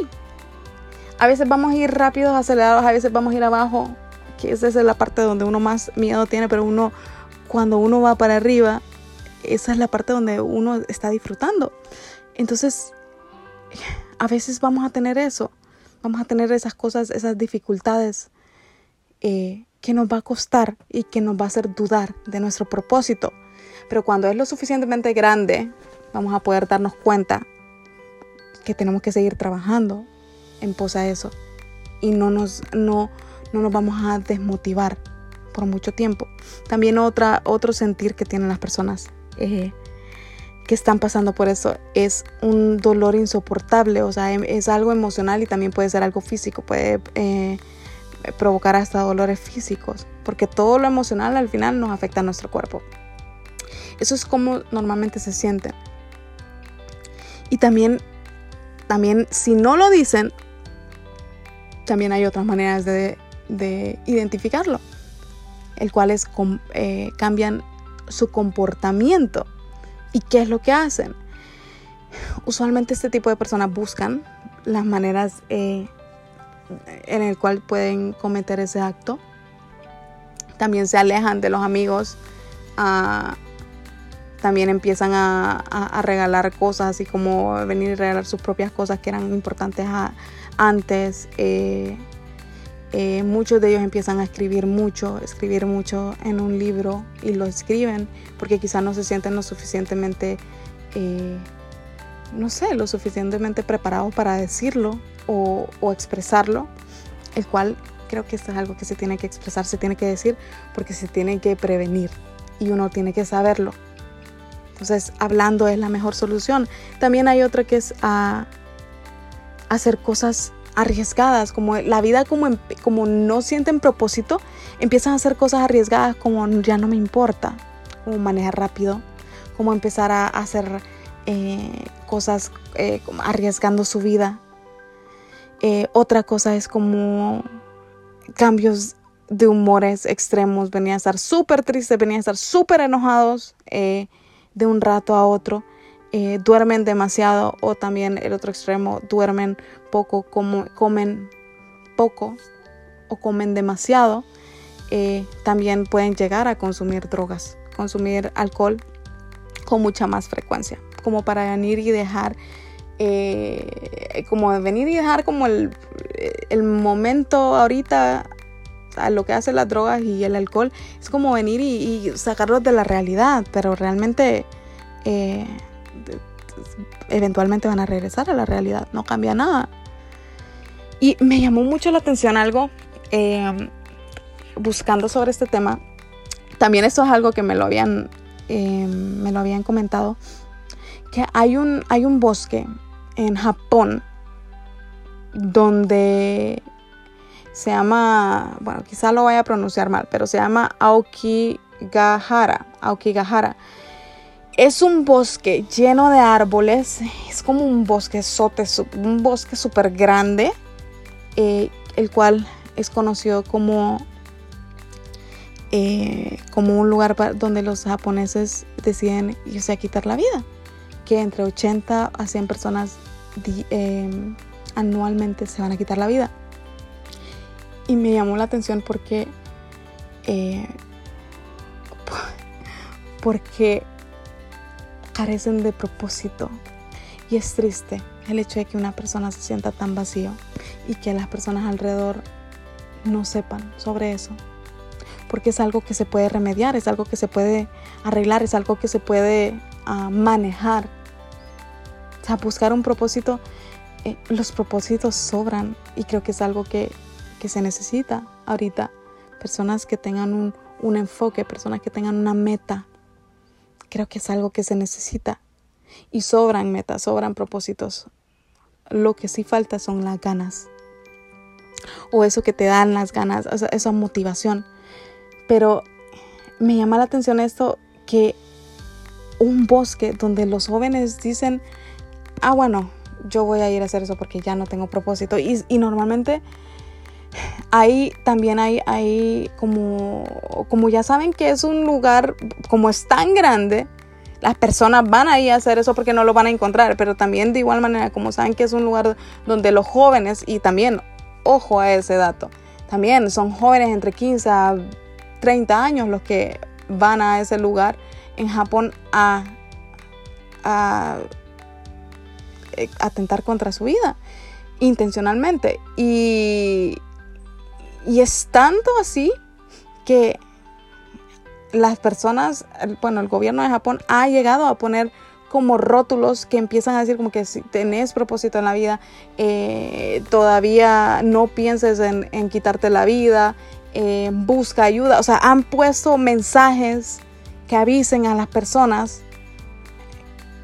A 1.18 1.28
veces 1.28 1.48
vamos 1.48 1.74
a 1.74 1.76
ir 1.78 1.92
rápidos, 1.92 2.36
acelerados, 2.36 2.84
a 2.84 2.92
veces 2.92 3.12
vamos 3.12 3.34
a 3.34 3.38
ir 3.38 3.44
abajo. 3.44 3.96
Que 4.40 4.52
esa 4.52 4.68
es 4.68 4.76
la 4.76 4.96
parte 4.96 5.22
donde 5.22 5.46
uno 5.46 5.60
más 5.60 5.92
miedo 5.96 6.26
tiene, 6.26 6.50
pero 6.50 6.64
uno, 6.64 6.92
cuando 7.48 7.78
uno 7.78 8.02
va 8.02 8.16
para 8.16 8.36
arriba, 8.36 8.82
esa 9.44 9.72
es 9.72 9.78
la 9.78 9.88
parte 9.88 10.12
donde 10.12 10.42
uno 10.42 10.82
está 10.90 11.10
disfrutando. 11.10 11.72
Entonces, 12.34 12.92
a 14.20 14.28
veces 14.28 14.60
vamos 14.60 14.84
a 14.86 14.90
tener 14.90 15.18
eso. 15.18 15.52
Vamos 16.04 16.20
a 16.20 16.26
tener 16.26 16.52
esas 16.52 16.76
cosas, 16.76 17.10
esas 17.10 17.38
dificultades 17.38 18.30
eh, 19.22 19.66
que 19.80 19.94
nos 19.94 20.08
va 20.08 20.18
a 20.18 20.22
costar 20.22 20.76
y 20.90 21.04
que 21.04 21.22
nos 21.22 21.38
va 21.38 21.46
a 21.46 21.48
hacer 21.48 21.74
dudar 21.74 22.14
de 22.28 22.42
nuestro 22.42 22.66
propósito. 22.66 23.32
Pero 23.88 24.04
cuando 24.04 24.28
es 24.28 24.36
lo 24.36 24.46
suficientemente 24.46 25.14
grande, 25.14 25.72
vamos 26.14 26.34
a 26.34 26.42
poder 26.42 26.68
darnos 26.68 26.94
cuenta 26.94 27.48
que 28.66 28.74
tenemos 28.74 29.02
que 29.02 29.12
seguir 29.12 29.36
trabajando 29.36 30.06
en 30.62 30.74
pos 30.74 30.96
a 30.96 31.08
eso 31.08 31.32
y 32.02 32.12
no 32.12 32.30
nos, 32.30 32.62
no, 32.74 33.10
no 33.54 33.62
nos 33.62 33.72
vamos 33.72 33.96
a 34.04 34.20
desmotivar 34.20 34.98
por 35.54 35.66
mucho 35.66 35.92
tiempo. 35.92 36.28
También 36.68 36.98
otra, 36.98 37.42
otro 37.46 37.74
sentir 37.74 38.16
que 38.16 38.26
tienen 38.26 38.50
las 38.50 38.60
personas 38.60 39.08
eh, 39.38 39.72
que 40.68 40.76
están 40.76 41.00
pasando 41.00 41.34
por 41.34 41.48
eso 41.48 41.78
es 41.94 42.26
un 42.42 42.78
dolor 42.78 43.16
insoportable, 43.16 44.02
o 44.02 44.12
sea, 44.12 44.34
es 44.34 44.68
algo 44.68 44.92
emocional 44.92 45.44
y 45.44 45.46
también 45.46 45.72
puede 45.72 45.90
ser 45.90 46.04
algo 46.04 46.22
físico, 46.22 46.62
puede 46.64 47.00
eh, 47.16 47.58
provocar 48.38 48.76
hasta 48.76 49.02
dolores 49.02 49.40
físicos, 49.40 50.08
porque 50.24 50.48
todo 50.48 50.80
lo 50.80 50.88
emocional 50.88 51.38
al 51.38 51.50
final 51.50 51.80
nos 51.80 51.92
afecta 51.92 52.22
a 52.22 52.24
nuestro 52.24 52.50
cuerpo. 52.50 52.82
Eso 54.00 54.16
es 54.16 54.26
como 54.26 54.62
normalmente 54.72 55.20
se 55.20 55.32
sienten. 55.32 55.74
Y 57.50 57.58
también, 57.58 58.02
también 58.88 59.28
si 59.30 59.54
no 59.54 59.78
lo 59.78 59.90
dicen, 59.90 60.34
también 61.86 62.12
hay 62.12 62.26
otras 62.26 62.46
maneras 62.46 62.86
de, 62.86 63.18
identificarlo, 64.06 64.80
el 65.78 65.92
cual 65.92 66.12
es 66.12 66.28
eh, 66.74 67.12
cambian 67.18 67.64
su 68.08 68.30
comportamiento. 68.32 69.46
¿Y 70.14 70.22
qué 70.22 70.42
es 70.42 70.50
lo 70.50 70.60
que 70.60 70.72
hacen? 70.72 71.16
Usualmente 72.46 72.94
este 72.94 73.10
tipo 73.10 73.30
de 73.30 73.36
personas 73.36 73.72
buscan 73.72 74.24
las 74.64 74.86
maneras 74.86 75.44
eh, 75.50 75.88
en 77.06 77.22
el 77.22 77.38
cual 77.38 77.62
pueden 77.62 78.14
cometer 78.14 78.60
ese 78.60 78.80
acto. 78.80 79.20
También 80.58 80.88
se 80.88 80.98
alejan 80.98 81.42
de 81.42 81.50
los 81.50 81.62
amigos, 81.62 82.18
ah, 82.78 83.36
también 84.42 84.70
empiezan 84.70 85.12
a, 85.14 85.64
regalar 86.04 86.52
cosas, 86.52 86.92
así 86.92 87.06
como 87.06 87.66
venir 87.66 87.90
y 87.90 87.96
regalar 87.96 88.26
sus 88.26 88.42
propias 88.42 88.72
cosas 88.72 89.00
que 89.00 89.10
eran 89.10 89.34
importantes 89.34 89.88
antes. 90.58 91.28
Eh, 91.38 91.98
eh, 92.98 93.24
muchos 93.24 93.60
de 93.60 93.72
ellos 93.72 93.82
empiezan 93.82 94.20
a 94.20 94.24
escribir 94.24 94.66
mucho, 94.66 95.20
escribir 95.22 95.66
mucho 95.66 96.16
en 96.24 96.40
un 96.40 96.58
libro 96.58 97.04
y 97.22 97.34
lo 97.34 97.46
escriben 97.46 98.08
porque 98.40 98.58
quizás 98.58 98.82
no 98.84 98.94
se 98.94 99.04
sienten 99.04 99.36
lo 99.36 99.44
suficientemente, 99.44 100.38
eh, 100.96 101.38
no 102.34 102.50
sé, 102.50 102.74
lo 102.74 102.88
suficientemente 102.88 103.64
preparados 103.64 104.16
para 104.16 104.38
decirlo 104.38 104.98
o, 105.28 105.68
expresarlo, 105.92 106.70
el 107.36 107.46
cual 107.46 107.76
creo 108.08 108.26
que 108.26 108.38
esto 108.38 108.54
es 108.54 108.58
algo 108.58 108.78
que 108.78 108.86
se 108.86 108.96
tiene 108.96 109.18
que 109.18 109.28
expresar, 109.28 109.66
se 109.66 109.76
tiene 109.76 109.98
que 109.98 110.06
decir, 110.06 110.38
porque 110.74 110.94
se 110.94 111.10
tiene 111.10 111.40
que 111.40 111.58
prevenir 111.58 112.10
y 112.60 112.70
uno 112.70 112.90
tiene 112.90 113.12
que 113.12 113.26
saberlo. 113.26 113.74
Entonces, 114.72 115.12
hablando 115.20 115.68
es 115.68 115.78
la 115.78 115.90
mejor 115.90 116.16
solución. 116.16 116.70
También 117.00 117.28
hay 117.28 117.42
otra 117.42 117.66
que 117.66 117.76
es 117.76 117.94
a, 118.02 118.46
hacer 119.70 119.98
cosas 119.98 120.54
arriesgadas, 120.76 121.54
como 121.54 121.78
la 121.78 122.02
vida 122.02 122.26
como, 122.26 122.50
como 122.84 123.06
no 123.06 123.42
sienten 123.42 123.80
propósito, 123.80 124.42
empiezan 124.80 125.14
a 125.14 125.16
hacer 125.16 125.36
cosas 125.36 125.62
arriesgadas 125.62 126.16
como 126.16 126.48
ya 126.62 126.78
no 126.78 126.88
me 126.88 126.96
importa, 126.96 127.56
como 128.04 128.18
manejar 128.18 128.58
rápido, 128.58 129.02
como 129.58 129.74
empezar 129.74 130.12
a 130.12 130.28
hacer 130.28 130.82
eh, 131.26 131.86
cosas 132.06 132.52
eh, 132.76 133.02
arriesgando 133.24 133.86
su 133.86 134.00
vida, 134.00 134.40
eh, 135.62 135.88
otra 135.94 136.24
cosa 136.24 136.56
es 136.56 136.68
como 136.68 137.44
cambios 138.36 138.96
de 139.30 139.48
humores 139.48 140.06
extremos. 140.06 140.70
Venía 140.70 140.94
a 140.94 140.98
estar 140.98 141.18
súper 141.18 141.64
triste, 141.64 141.98
venía 141.98 142.18
a 142.18 142.20
estar 142.20 142.38
súper 142.38 142.82
enojados 142.82 143.56
de 143.72 144.66
un 144.66 144.82
rato 144.82 145.16
a 145.16 145.26
otro. 145.26 145.64
Eh, 146.18 146.40
duermen 146.42 146.86
demasiado 146.86 147.58
o 147.60 147.76
también 147.76 148.18
el 148.24 148.32
otro 148.32 148.50
extremo, 148.50 149.02
duermen 149.10 149.58
poco, 149.92 150.24
como, 150.24 150.64
comen 150.74 151.30
poco 151.98 152.38
o 153.10 153.18
comen 153.18 153.54
demasiado, 153.54 154.24
eh, 154.92 155.26
también 155.44 155.84
pueden 155.84 156.16
llegar 156.16 156.48
a 156.48 156.58
consumir 156.58 157.10
drogas, 157.10 157.58
consumir 157.76 158.32
alcohol 158.36 158.78
con 159.66 159.82
mucha 159.82 160.08
más 160.08 160.30
frecuencia, 160.30 160.80
como 161.04 161.26
para 161.26 161.52
venir 161.52 161.80
y 161.80 161.92
dejar, 161.92 162.38
eh, 162.98 164.24
como 164.30 164.58
venir 164.62 164.88
y 164.88 164.96
dejar 164.96 165.26
como 165.26 165.48
el, 165.48 165.72
el 166.48 166.64
momento 166.64 167.58
ahorita 167.58 168.30
a 168.96 169.10
lo 169.10 169.26
que 169.26 169.34
hacen 169.34 169.56
las 169.56 169.68
drogas 169.68 170.02
y 170.02 170.24
el 170.24 170.38
alcohol, 170.38 170.72
es 170.98 171.10
como 171.10 171.34
venir 171.34 171.60
y, 171.60 172.14
sacarlos 172.16 172.64
de 172.64 172.72
la 172.72 172.86
realidad, 172.86 173.46
pero 173.52 173.76
realmente 173.76 174.46
eventualmente 177.10 177.68
van 177.68 177.80
a 177.80 177.86
regresar 177.86 178.30
a 178.30 178.34
la 178.34 178.46
realidad, 178.46 178.88
no 178.94 179.04
cambia 179.04 179.36
nada. 179.36 179.70
Y 181.00 181.18
me 181.20 181.42
llamó 181.42 181.64
mucho 181.64 181.92
la 181.92 182.00
atención 182.00 182.38
algo 182.38 182.70
eh, 183.12 183.70
buscando 184.56 185.10
sobre 185.10 185.32
este 185.32 185.46
tema. 185.46 185.80
También 186.58 186.86
esto 186.86 187.04
es 187.04 187.10
algo 187.10 187.32
que 187.32 187.44
me 187.44 187.56
lo 187.56 187.66
habían, 187.66 188.10
eh, 188.48 188.88
me 188.88 189.32
lo 189.32 189.40
habían 189.40 189.64
comentado, 189.64 190.16
que 191.12 191.26
hay 191.34 191.58
un, 191.58 191.84
hay 191.90 192.06
un 192.06 192.20
bosque 192.20 192.66
en 193.18 193.36
Japón 193.36 194.04
donde 195.34 196.62
se 197.52 197.72
llama, 197.72 198.58
bueno, 198.60 198.84
quizá 198.84 199.12
lo 199.12 199.24
vaya 199.26 199.40
a 199.40 199.44
pronunciar 199.44 199.90
mal, 199.90 200.08
pero 200.12 200.28
se 200.28 200.38
llama 200.38 200.76
Aokigahara. 200.80 202.66
Aokigahara. 202.82 203.56
Es 204.58 204.82
un 204.82 205.04
bosque 205.04 205.66
lleno 205.76 206.10
de 206.10 206.20
árboles, 206.20 207.02
es 207.30 207.44
como 207.44 207.66
un 207.66 207.84
bosque 207.84 208.24
sote, 208.24 208.64
un 208.96 209.22
bosque 209.22 209.58
súper 209.58 209.92
grande, 209.92 210.54
eh, 211.36 211.70
el 211.98 212.10
cual 212.10 212.48
es 212.78 212.90
conocido 212.90 213.44
como, 213.44 213.98
eh, 215.72 216.38
como 216.52 216.80
un 216.80 216.90
lugar 216.90 217.38
donde 217.38 217.64
los 217.64 217.84
japoneses 217.84 218.66
deciden 218.82 219.36
irse 219.46 219.74
a 219.74 219.76
quitar 219.76 220.06
la 220.06 220.16
vida, 220.16 220.46
que 221.04 221.20
entre 221.20 221.44
80 221.44 222.12
a 222.18 222.26
100 222.28 222.48
personas 222.48 222.96
eh, 223.72 224.10
anualmente 224.76 225.48
se 225.48 225.62
van 225.62 225.74
a 225.74 225.78
quitar 225.78 225.98
la 225.98 226.08
vida. 226.08 226.32
Y 227.90 227.98
me 227.98 228.14
llamó 228.14 228.38
la 228.38 228.46
atención 228.46 228.82
porque, 228.88 229.28
porque 233.22 233.84
carecen 235.16 235.64
de 235.64 235.72
propósito. 235.72 236.50
Y 237.30 237.38
es 237.38 237.56
triste 237.56 238.02
el 238.30 238.40
hecho 238.40 238.60
de 238.60 238.66
que 238.66 238.78
una 238.78 238.92
persona 238.92 239.32
se 239.32 239.42
sienta 239.42 239.72
tan 239.72 239.96
vacío 239.96 240.32
y 240.88 240.96
que 240.96 241.14
las 241.14 241.28
personas 241.28 241.66
alrededor 241.66 242.22
no 243.04 243.26
sepan 243.26 243.74
sobre 243.78 244.12
eso. 244.12 244.32
Porque 245.28 245.50
es 245.50 245.60
algo 245.60 245.82
que 245.82 245.94
se 245.94 246.06
puede 246.06 246.30
remediar, 246.30 246.76
es 246.76 246.88
algo 246.88 247.06
que 247.06 247.16
se 247.16 247.28
puede 247.28 247.68
arreglar, 248.04 248.44
es 248.44 248.54
algo 248.54 248.78
que 248.78 248.88
se 248.88 249.00
puede 249.00 249.60
ah, 249.86 250.10
manejar. 250.12 250.88
O 252.22 252.26
sea, 252.26 252.36
buscar 252.36 252.74
un 252.74 252.84
propósito, 252.84 253.40
eh, 254.04 254.18
los 254.30 254.52
propósitos 254.52 255.16
sobran 255.16 255.76
y 255.96 256.04
creo 256.04 256.22
que 256.22 256.32
es 256.32 256.42
algo 256.42 256.64
que 256.64 256.92
que 257.40 257.50
se 257.50 257.62
necesita 257.62 258.24
ahorita. 258.46 258.92
Personas 259.40 259.86
que 259.86 259.98
tengan 259.98 260.34
un, 260.34 260.54
un 260.82 260.98
enfoque, 260.98 261.46
personas 261.46 261.82
que 261.82 261.90
tengan 261.90 262.16
una 262.16 262.34
meta. 262.34 262.86
Creo 263.96 264.10
que 264.10 264.20
es 264.20 264.30
algo 264.30 264.50
que 264.50 264.62
se 264.62 264.76
necesita. 264.76 265.40
Y 266.12 266.20
sobran 266.20 266.70
metas, 266.70 267.04
sobran 267.04 267.34
propósitos. 267.34 268.08
Lo 268.90 269.14
que 269.14 269.30
sí 269.30 269.46
falta 269.46 269.80
son 269.80 270.04
las 270.04 270.20
ganas. 270.20 270.68
O 272.12 272.26
eso 272.26 272.44
que 272.44 272.52
te 272.52 272.66
dan 272.66 272.94
las 272.94 273.14
ganas, 273.14 273.46
esa, 273.46 273.68
esa 273.68 273.94
motivación. 273.94 274.66
Pero 275.48 275.82
me 276.60 276.76
llama 276.76 276.98
la 276.98 277.06
atención 277.06 277.40
esto 277.40 277.78
que 278.06 278.36
un 279.40 279.66
bosque 279.66 280.12
donde 280.12 280.46
los 280.46 280.68
jóvenes 280.68 281.22
dicen, 281.22 281.62
ah, 282.42 282.54
bueno, 282.54 282.92
yo 283.30 283.46
voy 283.46 283.62
a 283.62 283.72
ir 283.72 283.82
a 283.82 283.86
hacer 283.86 284.04
eso 284.04 284.18
porque 284.18 284.42
ya 284.42 284.58
no 284.58 284.66
tengo 284.66 284.88
propósito. 284.88 285.40
Y, 285.40 285.64
y 285.70 285.78
normalmente 285.78 286.42
ahí 287.72 288.14
también 288.24 288.60
hay, 288.60 288.82
hay 288.86 289.50
como, 289.58 290.24
como 290.70 290.90
ya 290.90 291.04
saben 291.04 291.34
que 291.34 291.50
es 291.50 291.64
un 291.64 291.84
lugar, 291.84 292.36
como 292.70 292.90
es 292.90 293.08
tan 293.08 293.34
grande, 293.34 293.88
las 294.42 294.56
personas 294.56 295.04
van 295.10 295.28
ahí 295.28 295.50
a 295.50 295.56
hacer 295.56 295.80
eso 295.80 295.96
porque 295.96 296.14
no 296.14 296.24
lo 296.24 296.34
van 296.34 296.48
a 296.48 296.50
encontrar, 296.50 296.98
pero 296.98 297.16
también 297.16 297.54
de 297.54 297.60
igual 297.60 297.82
manera, 297.82 298.10
como 298.12 298.32
saben 298.32 298.54
que 298.54 298.64
es 298.64 298.74
un 298.74 298.84
lugar 298.84 299.18
donde 299.46 299.72
los 299.72 299.88
jóvenes, 299.88 300.44
y 300.46 300.60
también, 300.60 301.02
ojo 301.44 301.80
a 301.80 301.94
ese 301.94 302.16
dato, 302.16 302.50
también 302.90 303.32
son 303.32 303.52
jóvenes 303.52 303.90
entre 303.90 304.12
15 304.12 304.50
a 304.50 304.76
30 305.40 305.84
años 305.84 306.08
los 306.08 306.22
que 306.22 306.60
van 306.88 307.22
a 307.22 307.40
ese 307.40 307.58
lugar 307.58 307.98
en 308.38 308.48
Japón 308.48 308.94
a, 309.12 309.44
a 310.64 311.18
eh, 312.74 312.90
atentar 313.00 313.44
contra 313.44 313.72
su 313.72 313.86
vida 313.86 314.16
intencionalmente. 314.80 315.80
Y, 315.98 316.98
y 318.06 318.22
es 318.22 318.48
tanto 318.52 318.92
así 319.00 319.32
que 320.06 320.40
las 321.72 322.00
personas, 322.00 322.66
bueno, 323.02 323.20
el 323.22 323.28
gobierno 323.28 323.64
de 323.64 323.70
Japón 323.70 324.00
ha 324.08 324.28
llegado 324.28 324.68
a 324.68 324.78
poner 324.78 325.12
como 325.50 325.78
rótulos 325.78 326.46
que 326.46 326.58
empiezan 326.58 326.96
a 326.96 327.00
decir 327.00 327.18
como 327.18 327.32
que 327.32 327.46
si 327.46 327.62
tenés 327.62 328.14
propósito 328.14 328.60
en 328.60 328.66
la 328.66 328.74
vida, 328.74 329.00
eh, 329.38 330.24
todavía 330.30 331.22
no 331.24 331.48
pienses 331.48 332.00
en, 332.00 332.50
quitarte 332.50 332.90
la 332.90 333.06
vida, 333.06 333.56
eh, 333.94 334.32
busca 334.34 334.84
ayuda. 334.84 335.20
O 335.20 335.24
sea, 335.24 335.38
han 335.38 335.64
puesto 335.64 336.18
mensajes 336.18 337.20
que 337.68 337.76
avisen 337.76 338.26
a 338.26 338.36
las 338.36 338.48
personas 338.48 339.22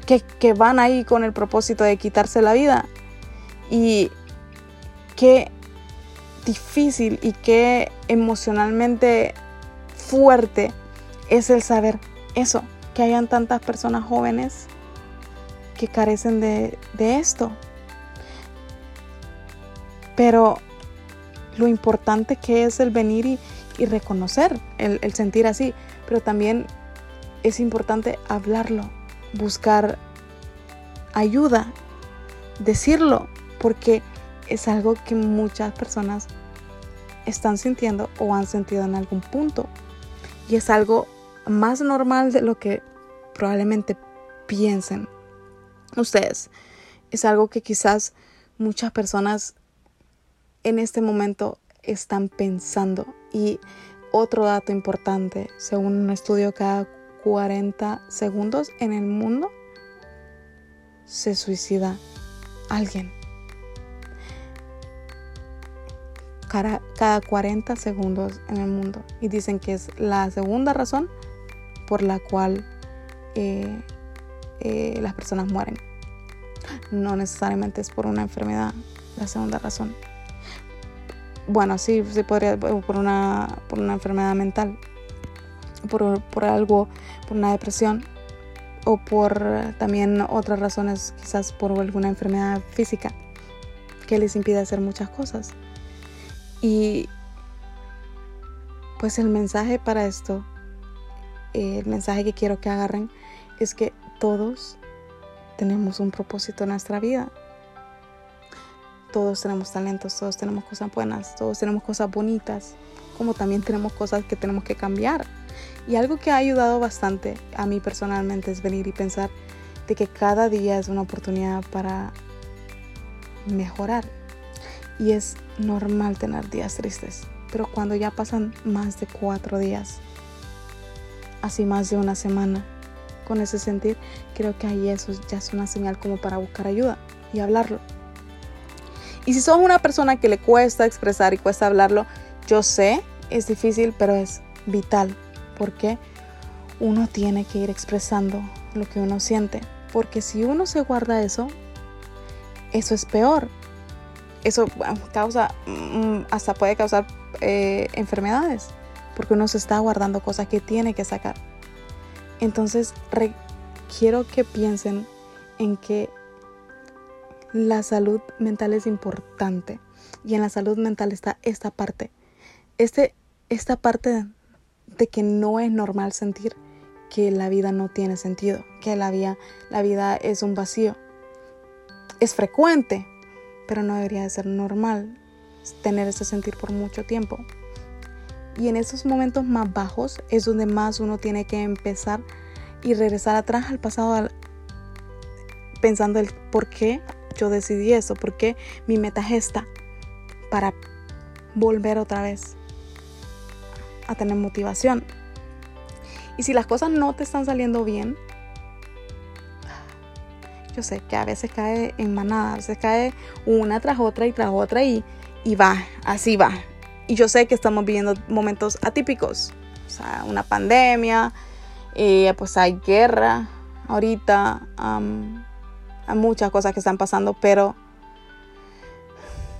que, 0.06 0.20
que 0.20 0.52
van 0.52 0.78
ahí 0.78 1.04
con 1.04 1.24
el 1.24 1.32
propósito 1.32 1.84
de 1.84 1.96
quitarse 1.96 2.42
la 2.42 2.52
vida. 2.52 2.86
Y 3.70 4.10
que 5.16 5.50
difícil 6.44 7.18
y 7.22 7.32
qué 7.32 7.90
emocionalmente 8.08 9.34
fuerte 9.96 10.72
es 11.28 11.50
el 11.50 11.62
saber 11.62 11.98
eso, 12.34 12.62
que 12.94 13.02
hayan 13.02 13.28
tantas 13.28 13.60
personas 13.60 14.04
jóvenes 14.04 14.66
que 15.76 15.88
carecen 15.88 16.40
de, 16.40 16.78
esto. 16.98 17.50
Pero 20.16 20.58
lo 21.56 21.68
importante 21.68 22.36
que 22.36 22.64
es 22.64 22.80
el 22.80 22.90
venir 22.90 23.38
y, 23.78 23.86
reconocer, 23.86 24.60
el, 24.78 24.98
el 25.02 25.14
sentir 25.14 25.46
así, 25.46 25.74
pero 26.06 26.20
también 26.20 26.66
es 27.42 27.58
importante 27.58 28.18
hablarlo, 28.28 28.88
buscar 29.32 29.98
ayuda, 31.14 31.72
decirlo, 32.60 33.28
porque 33.58 34.02
es 34.52 34.68
algo 34.68 34.94
que 35.06 35.14
muchas 35.14 35.72
personas 35.72 36.26
están 37.26 37.56
sintiendo 37.56 38.10
o 38.18 38.34
han 38.34 38.46
sentido 38.46 38.84
en 38.84 38.94
algún 38.94 39.20
punto. 39.20 39.66
Y 40.48 40.56
es 40.56 40.70
algo 40.70 41.06
más 41.46 41.80
normal 41.80 42.32
de 42.32 42.42
lo 42.42 42.58
que 42.58 42.82
probablemente 43.34 43.96
piensen 44.46 45.08
ustedes. 45.96 46.50
Es 47.10 47.24
algo 47.24 47.48
que 47.48 47.62
quizás 47.62 48.12
muchas 48.58 48.92
personas 48.92 49.54
en 50.64 50.78
este 50.78 51.00
momento 51.00 51.58
están 51.82 52.28
pensando. 52.28 53.06
Y 53.32 53.58
otro 54.12 54.44
dato 54.44 54.72
importante, 54.72 55.48
según 55.56 55.96
un 55.96 56.10
estudio, 56.10 56.52
cada 56.52 56.86
40 57.24 58.02
segundos 58.10 58.70
en 58.80 58.92
el 58.92 59.04
mundo 59.04 59.50
se 61.06 61.34
suicida 61.34 61.96
alguien. 62.68 63.21
Cada, 66.52 67.20
40 67.20 67.76
segundos 67.76 68.40
en 68.48 68.58
el 68.58 68.68
mundo. 68.68 69.02
Y 69.20 69.28
dicen 69.28 69.58
que 69.58 69.72
es 69.72 69.88
la 69.98 70.30
segunda 70.30 70.72
razón 70.72 71.08
por 71.86 72.02
la 72.02 72.18
cual 72.18 72.64
eh, 73.34 73.80
eh, 74.60 74.98
las 75.00 75.14
personas 75.14 75.50
mueren. 75.50 75.76
No 76.90 77.16
necesariamente 77.16 77.80
es 77.80 77.90
por 77.90 78.06
una 78.06 78.22
enfermedad, 78.22 78.74
la 79.18 79.26
segunda 79.26 79.58
razón. 79.58 79.94
Bueno, 81.48 81.78
sí, 81.78 82.04
sí 82.08 82.22
podría 82.22 82.58
por 82.58 82.96
una, 82.96 83.48
por 83.68 83.80
una 83.80 83.94
enfermedad 83.94 84.34
mental, 84.34 84.78
por, 85.90 86.22
por 86.22 86.44
algo, 86.44 86.88
por 87.26 87.36
una 87.36 87.50
depresión 87.52 88.04
o 88.84 88.98
por 88.98 89.42
también 89.78 90.20
otras 90.20 90.60
razones, 90.60 91.14
quizás 91.20 91.52
por 91.52 91.72
alguna 91.72 92.08
enfermedad 92.08 92.60
física 92.70 93.10
que 94.06 94.18
les 94.18 94.36
impide 94.36 94.58
hacer 94.58 94.80
muchas 94.80 95.08
cosas. 95.08 95.52
Y 96.62 97.08
pues 99.00 99.18
el 99.18 99.28
mensaje 99.28 99.80
para 99.80 100.06
esto, 100.06 100.44
el 101.52 101.84
mensaje 101.86 102.24
que 102.24 102.32
quiero 102.32 102.60
que 102.60 102.70
agarren 102.70 103.10
es 103.58 103.74
que 103.74 103.92
todos 104.20 104.78
tenemos 105.58 105.98
un 105.98 106.12
propósito 106.12 106.62
en 106.62 106.70
nuestra 106.70 107.00
vida. 107.00 107.30
Todos 109.12 109.42
tenemos 109.42 109.72
talentos, 109.72 110.16
todos 110.18 110.36
tenemos 110.36 110.64
cosas 110.64 110.90
buenas, 110.94 111.34
todos 111.34 111.58
tenemos 111.58 111.82
cosas 111.82 112.10
bonitas, 112.10 112.76
como 113.18 113.34
también 113.34 113.60
tenemos 113.60 113.92
cosas 113.92 114.24
que 114.24 114.36
tenemos 114.36 114.62
que 114.64 114.76
cambiar. 114.76 115.26
Y 115.88 115.96
algo 115.96 116.16
que 116.16 116.30
ha 116.30 116.36
ayudado 116.36 116.78
bastante 116.78 117.34
a 117.56 117.66
mí 117.66 117.80
personalmente 117.80 118.52
es 118.52 118.62
venir 118.62 118.86
y 118.86 118.92
pensar 118.92 119.28
de 119.88 119.96
que 119.96 120.06
cada 120.06 120.48
día 120.48 120.78
es 120.78 120.88
una 120.88 121.02
oportunidad 121.02 121.64
para 121.72 122.12
mejorar. 123.46 124.21
Y 124.98 125.12
es 125.12 125.36
normal 125.58 126.18
tener 126.18 126.48
días 126.50 126.76
tristes, 126.76 127.22
pero 127.50 127.66
cuando 127.70 127.94
ya 127.94 128.10
pasan 128.10 128.54
más 128.64 129.00
de 129.00 129.06
cuatro 129.06 129.58
días, 129.58 129.98
así 131.42 131.64
más 131.64 131.90
de 131.90 131.96
una 131.96 132.14
semana, 132.14 132.64
con 133.26 133.40
ese 133.40 133.58
sentir, 133.58 133.96
creo 134.34 134.56
que 134.58 134.66
ahí 134.66 134.88
eso 134.88 135.12
ya 135.28 135.38
es 135.38 135.52
una 135.52 135.66
señal 135.66 135.98
como 135.98 136.20
para 136.20 136.38
buscar 136.38 136.66
ayuda 136.66 136.98
y 137.32 137.40
hablarlo. 137.40 137.78
Y 139.24 139.34
si 139.34 139.40
sos 139.40 139.58
una 139.58 139.78
persona 139.78 140.18
que 140.18 140.28
le 140.28 140.38
cuesta 140.38 140.84
expresar 140.84 141.32
y 141.32 141.38
cuesta 141.38 141.66
hablarlo, 141.66 142.06
yo 142.46 142.62
sé, 142.62 143.02
es 143.30 143.46
difícil, 143.46 143.94
pero 143.96 144.14
es 144.14 144.42
vital, 144.66 145.16
porque 145.56 145.98
uno 146.80 147.08
tiene 147.08 147.44
que 147.44 147.58
ir 147.58 147.70
expresando 147.70 148.42
lo 148.74 148.88
que 148.88 149.00
uno 149.00 149.20
siente, 149.20 149.60
porque 149.92 150.20
si 150.20 150.42
uno 150.42 150.66
se 150.66 150.80
guarda 150.80 151.22
eso, 151.22 151.46
eso 152.72 152.94
es 152.94 153.04
peor. 153.04 153.48
Eso 154.44 154.66
causa, 155.12 155.54
mm, 155.66 156.22
hasta 156.30 156.54
puede 156.54 156.76
causar 156.76 157.06
eh, 157.40 157.88
enfermedades, 157.94 158.68
porque 159.16 159.34
uno 159.34 159.46
se 159.48 159.58
está 159.58 159.78
guardando 159.78 160.20
cosas 160.20 160.48
que 160.48 160.60
tiene 160.60 160.94
que 160.94 161.04
sacar. 161.04 161.34
Entonces, 162.40 162.92
quiero 163.98 164.26
que 164.26 164.44
piensen 164.44 165.06
en 165.58 165.76
que 165.76 166.10
la 167.52 167.82
salud 167.82 168.20
mental 168.38 168.72
es 168.72 168.86
importante 168.86 169.78
y 170.24 170.34
en 170.34 170.40
la 170.40 170.48
salud 170.48 170.76
mental 170.76 171.12
está 171.12 171.38
esta 171.42 171.70
parte. 171.70 172.10
Este, 172.78 173.14
esta 173.48 173.76
parte 173.76 174.26
de 174.86 175.06
que 175.06 175.22
no 175.22 175.60
es 175.60 175.70
normal 175.70 176.12
sentir 176.12 176.56
que 177.10 177.30
la 177.30 177.48
vida 177.48 177.72
no 177.72 177.88
tiene 177.88 178.16
sentido, 178.16 178.64
que 178.80 178.96
la 178.96 179.10
vida, 179.10 179.36
la 179.70 179.82
vida 179.82 180.16
es 180.16 180.42
un 180.42 180.54
vacío. 180.54 180.96
Es 182.20 182.34
frecuente, 182.34 183.06
pero 183.66 183.82
no 183.82 183.94
debería 183.94 184.22
de 184.22 184.30
ser 184.30 184.46
normal 184.46 185.18
tener 185.82 186.08
ese 186.08 186.24
sentir 186.24 186.56
por 186.56 186.72
mucho 186.72 187.04
tiempo. 187.04 187.38
Y 188.58 188.68
en 188.68 188.76
esos 188.76 189.06
momentos 189.06 189.44
más 189.44 189.72
bajos 189.72 190.20
es 190.28 190.44
donde 190.44 190.66
más 190.66 191.00
uno 191.00 191.18
tiene 191.18 191.46
que 191.46 191.62
empezar 191.62 192.20
y 192.82 192.94
regresar 192.94 193.36
atrás 193.36 193.66
al 193.70 193.78
pasado 193.78 194.28
pensando 195.80 196.20
el 196.20 196.30
por 196.50 196.68
qué 196.68 197.00
yo 197.36 197.48
decidí 197.48 197.92
eso, 197.92 198.14
por 198.14 198.36
qué 198.36 198.56
mi 198.86 198.98
meta 198.98 199.20
es 199.20 199.32
esta, 199.46 199.66
para 200.50 200.74
volver 201.54 201.98
otra 201.98 202.22
vez 202.22 202.56
a 204.06 204.14
tener 204.14 204.36
motivación. 204.36 205.04
Y 206.36 206.42
si 206.42 206.52
las 206.52 206.66
cosas 206.66 206.90
no 206.90 207.14
te 207.14 207.22
están 207.22 207.46
saliendo 207.46 207.84
bien, 207.84 208.16
yo 210.74 210.82
sé 210.82 211.00
que 211.00 211.16
a 211.16 211.24
veces 211.24 211.50
cae 211.54 211.94
en 211.98 212.14
manada, 212.14 212.54
a 212.54 212.56
veces 212.56 212.78
cae 212.78 213.12
una 213.46 213.80
tras 213.80 213.98
otra 214.00 214.26
y 214.26 214.32
tras 214.32 214.50
otra 214.50 214.82
y, 214.82 215.04
y 215.44 215.54
va, 215.54 215.76
así 216.04 216.36
va. 216.36 216.52
Y 217.06 217.14
yo 217.14 217.28
sé 217.28 217.46
que 217.46 217.54
estamos 217.54 217.84
viviendo 217.84 218.14
momentos 218.28 218.78
atípicos, 218.82 219.52
o 219.86 219.90
sea, 219.90 220.24
una 220.26 220.42
pandemia, 220.42 221.32
eh, 221.94 222.32
pues 222.38 222.56
hay 222.56 222.80
guerra 222.84 223.48
ahorita, 223.88 224.66
hay 226.06 226.16
muchas 226.16 226.50
cosas 226.50 226.72
que 226.72 226.80
están 226.80 226.96
pasando, 226.96 227.34
pero 227.34 227.74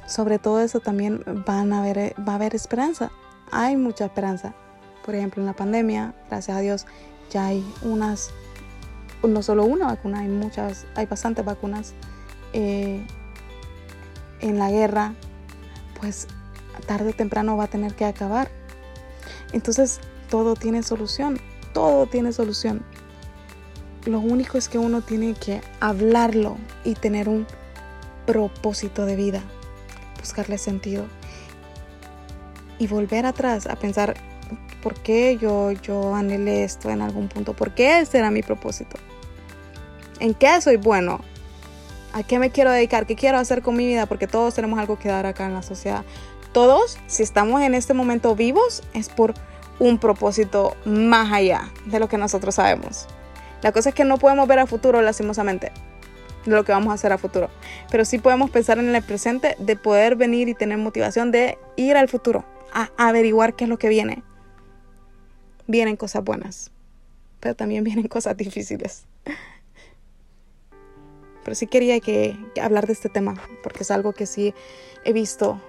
sobre 0.07 0.39
todo 0.39 0.61
eso 0.61 0.81
también 0.81 1.23
van 1.47 1.73
a 1.73 1.79
haber, 1.79 2.15
va 2.27 2.33
a 2.33 2.35
haber 2.37 2.55
esperanza. 2.55 3.11
Hay 3.51 3.77
mucha 3.77 4.07
esperanza. 4.07 4.55
Por 5.05 5.15
ejemplo, 5.15 5.43
en 5.43 5.47
la 5.47 5.53
pandemia, 5.53 6.15
gracias 6.29 6.57
a 6.57 6.61
Dios, 6.61 6.87
ya 7.31 7.47
hay 7.47 7.65
unas, 7.83 8.31
no 9.23 9.43
solo 9.43 9.65
una 9.65 9.87
vacuna, 9.87 10.21
hay 10.21 10.29
muchas, 10.29 10.87
hay 10.95 11.07
bastantes 11.07 11.45
vacunas. 11.45 11.95
Eh, 12.53 13.05
en 14.41 14.59
la 14.59 14.71
guerra, 14.71 15.15
pues 16.01 16.27
tarde 16.87 17.11
o 17.11 17.13
temprano 17.13 17.57
va 17.57 17.65
a 17.65 17.69
tener 17.69 17.95
que 17.95 18.05
acabar. 18.05 18.51
Entonces, 19.53 20.01
todo 20.29 20.57
tiene 20.57 20.83
solución, 20.83 21.41
todo 21.73 22.07
tiene 22.07 22.33
solución. 22.33 22.83
Lo 24.05 24.19
único 24.19 24.59
es 24.59 24.69
que 24.69 24.79
uno 24.79 25.01
tiene 25.01 25.35
que 25.35 25.61
hablarlo 25.79 26.57
y 26.85 26.95
tener 26.95 27.29
un 27.29 27.47
propósito 28.27 29.07
de 29.07 29.17
vida, 29.17 29.43
buscarle 30.19 30.59
sentido 30.59 31.07
y 32.79 32.89
volver 32.89 33.27
atrás 33.27 33.67
a 33.67 33.77
pensar 33.77 34.15
por 34.83 34.95
qué 34.95 35.39
yo, 35.41 35.71
yo 35.71 36.15
anhelé 36.15 36.65
esto 36.65 36.91
en 36.91 37.01
algún 37.01 37.29
punto, 37.29 37.55
por 37.55 37.75
qué 37.75 38.01
ese 38.01 38.19
era 38.19 38.31
mi 38.31 38.43
propósito, 38.43 38.97
en 40.23 40.35
qué 40.35 40.61
soy 40.61 40.77
bueno, 40.77 41.21
a 42.13 42.23
qué 42.23 42.39
me 42.39 42.51
quiero 42.51 42.71
dedicar, 42.71 43.07
qué 43.07 43.17
quiero 43.17 43.39
hacer 43.39 43.61
con 43.61 43.77
mi 43.77 43.87
vida, 43.87 44.07
porque 44.07 44.29
todos 44.29 44.55
tenemos 44.55 44.79
algo 44.79 44.97
que 44.97 45.09
dar 45.09 45.27
acá 45.27 45.47
en 45.47 45.55
la 45.55 45.63
sociedad. 45.63 46.05
Todos, 46.53 46.97
si 47.09 47.25
estamos 47.25 47.61
en 47.63 47.75
este 47.75 47.93
momento 47.93 48.37
vivos, 48.37 48.85
es 48.95 49.09
por 49.09 49.35
un 49.81 49.99
propósito 49.99 50.77
más 50.85 51.33
allá 51.33 51.69
de 51.87 51.99
lo 51.99 52.09
que 52.09 52.19
nosotros 52.19 52.55
sabemos. 52.55 53.09
La 53.63 53.73
cosa 53.73 53.89
es 53.89 53.97
que 53.97 54.05
no 54.05 54.17
podemos 54.17 54.47
ver 54.47 54.61
a 54.61 54.67
futuro, 54.67 55.03
lastimosamente, 55.03 55.73
de 56.45 56.53
lo 56.53 56.65
que 56.65 56.71
vamos 56.71 56.93
a 56.93 56.95
hacer 56.95 57.13
a 57.13 57.19
futuro. 57.19 57.51
Pero 57.91 58.05
sí 58.05 58.19
podemos 58.19 58.49
pensar 58.49 58.79
en 58.79 58.95
el 58.95 59.03
presente 59.03 59.57
de 59.59 59.75
poder 59.75 60.15
venir 60.15 60.49
y 60.49 60.55
tener 60.55 60.79
motivación 60.79 61.33
de 61.33 61.59
ir 61.75 61.97
al 61.97 62.09
futuro, 62.09 62.45
a 62.73 62.91
averiguar 62.97 63.55
qué 63.57 63.65
es 63.65 63.71
lo 63.71 63.79
que 63.79 63.89
viene. 63.89 64.23
Vienen 65.67 65.97
cosas 65.97 66.23
buenas, 66.23 66.71
pero 67.41 67.57
también 67.57 67.83
vienen 67.83 68.07
cosas 68.07 68.37
difíciles. 68.37 69.05
Pero 71.45 71.55
sí 71.55 71.67
quería 71.67 71.99
que, 72.01 72.39
hablar 72.61 72.87
de 72.87 72.93
este 72.93 73.09
tema, 73.09 73.35
porque 73.63 73.83
es 73.83 73.91
algo 73.91 74.13
que 74.13 74.27
sí 74.27 74.55
he 75.05 75.13
visto 75.13 75.61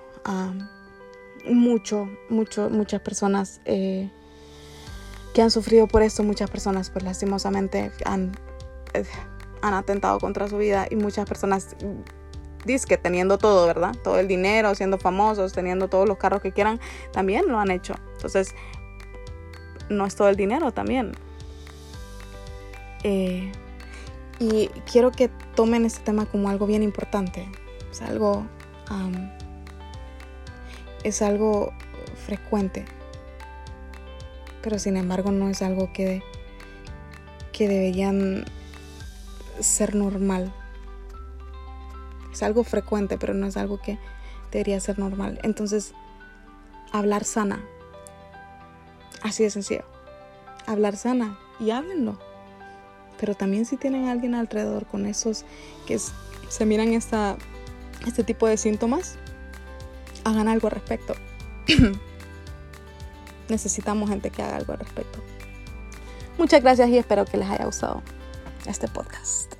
mucho, 1.45 2.09
mucho, 2.29 2.69
muchas 2.69 3.01
personas 3.01 3.59
eh, 3.65 4.09
que 5.33 5.41
han 5.41 5.51
sufrido 5.51 5.87
por 5.87 6.01
esto, 6.01 6.23
muchas 6.23 6.49
personas 6.49 6.89
pues 6.89 7.03
lastimosamente 7.03 7.91
han, 8.05 8.31
eh, 8.93 9.03
han 9.61 9.73
atentado 9.73 10.19
contra 10.19 10.47
su 10.47 10.57
vida 10.57 10.87
y 10.89 10.95
muchas 10.95 11.27
personas 11.27 11.75
que 12.87 12.97
teniendo 12.97 13.37
todo, 13.37 13.67
¿verdad? 13.67 13.93
Todo 14.03 14.19
el 14.19 14.27
dinero, 14.27 14.73
siendo 14.75 14.97
famosos, 14.97 15.53
teniendo 15.53 15.89
todos 15.89 16.07
los 16.07 16.17
carros 16.17 16.41
que 16.41 16.51
quieran, 16.51 16.79
también 17.11 17.47
lo 17.47 17.59
han 17.59 17.71
hecho. 17.71 17.95
Entonces, 18.15 18.55
no 19.89 20.05
es 20.05 20.15
todo 20.15 20.29
el 20.29 20.35
dinero 20.35 20.71
también. 20.71 21.11
Eh, 23.03 23.51
y 24.43 24.67
quiero 24.91 25.11
que 25.11 25.29
tomen 25.55 25.85
este 25.85 26.03
tema 26.03 26.25
como 26.25 26.49
algo 26.49 26.65
bien 26.65 26.83
importante. 26.83 27.47
Es 27.91 28.01
algo 28.01 28.45
es 31.03 31.21
algo 31.21 31.73
frecuente, 32.25 32.85
pero 34.61 34.79
sin 34.79 34.97
embargo 34.97 35.31
no 35.31 35.49
es 35.49 35.61
algo 35.61 35.91
que, 35.93 36.23
que 37.51 37.67
deberían 37.67 38.45
ser 39.59 39.95
normal. 39.95 40.53
Es 42.31 42.43
algo 42.43 42.63
frecuente, 42.63 43.17
pero 43.17 43.33
no 43.33 43.47
es 43.47 43.57
algo 43.57 43.79
que 43.79 43.99
debería 44.51 44.79
ser 44.79 44.97
normal. 44.97 45.39
Entonces, 45.43 45.93
hablar 46.91 47.23
sana. 47.23 47.63
Así 49.21 49.43
de 49.43 49.49
sencillo. 49.49 49.83
Hablar 50.65 50.95
sana 50.95 51.37
y 51.59 51.71
háblenlo. 51.71 52.32
Pero 53.23 53.35
también 53.35 53.63
si 53.63 53.77
tienen 53.77 54.09
a 54.09 54.11
alguien 54.11 54.35
alrededor 54.35 54.85
con 54.85 55.05
esos 55.05 55.45
que 55.87 55.97
se 56.49 56.65
miran 56.65 56.89
esta, 56.89 57.37
este 58.05 58.25
tipo 58.25 58.47
de 58.47 58.57
síntomas, 58.57 59.15
hagan 60.25 60.49
algo 60.49 60.67
al 60.67 60.73
respecto. 60.73 61.15
Necesitamos 63.47 64.09
gente 64.09 64.29
que 64.29 64.43
haga 64.43 64.57
algo 64.57 64.73
al 64.73 64.79
respecto. 64.79 65.19
Muchas 66.37 66.61
gracias 66.61 66.89
y 66.89 66.97
espero 66.97 67.23
que 67.23 67.37
les 67.37 67.49
haya 67.49 67.63
gustado 67.63 68.01
este 68.65 68.89
podcast. 68.89 69.53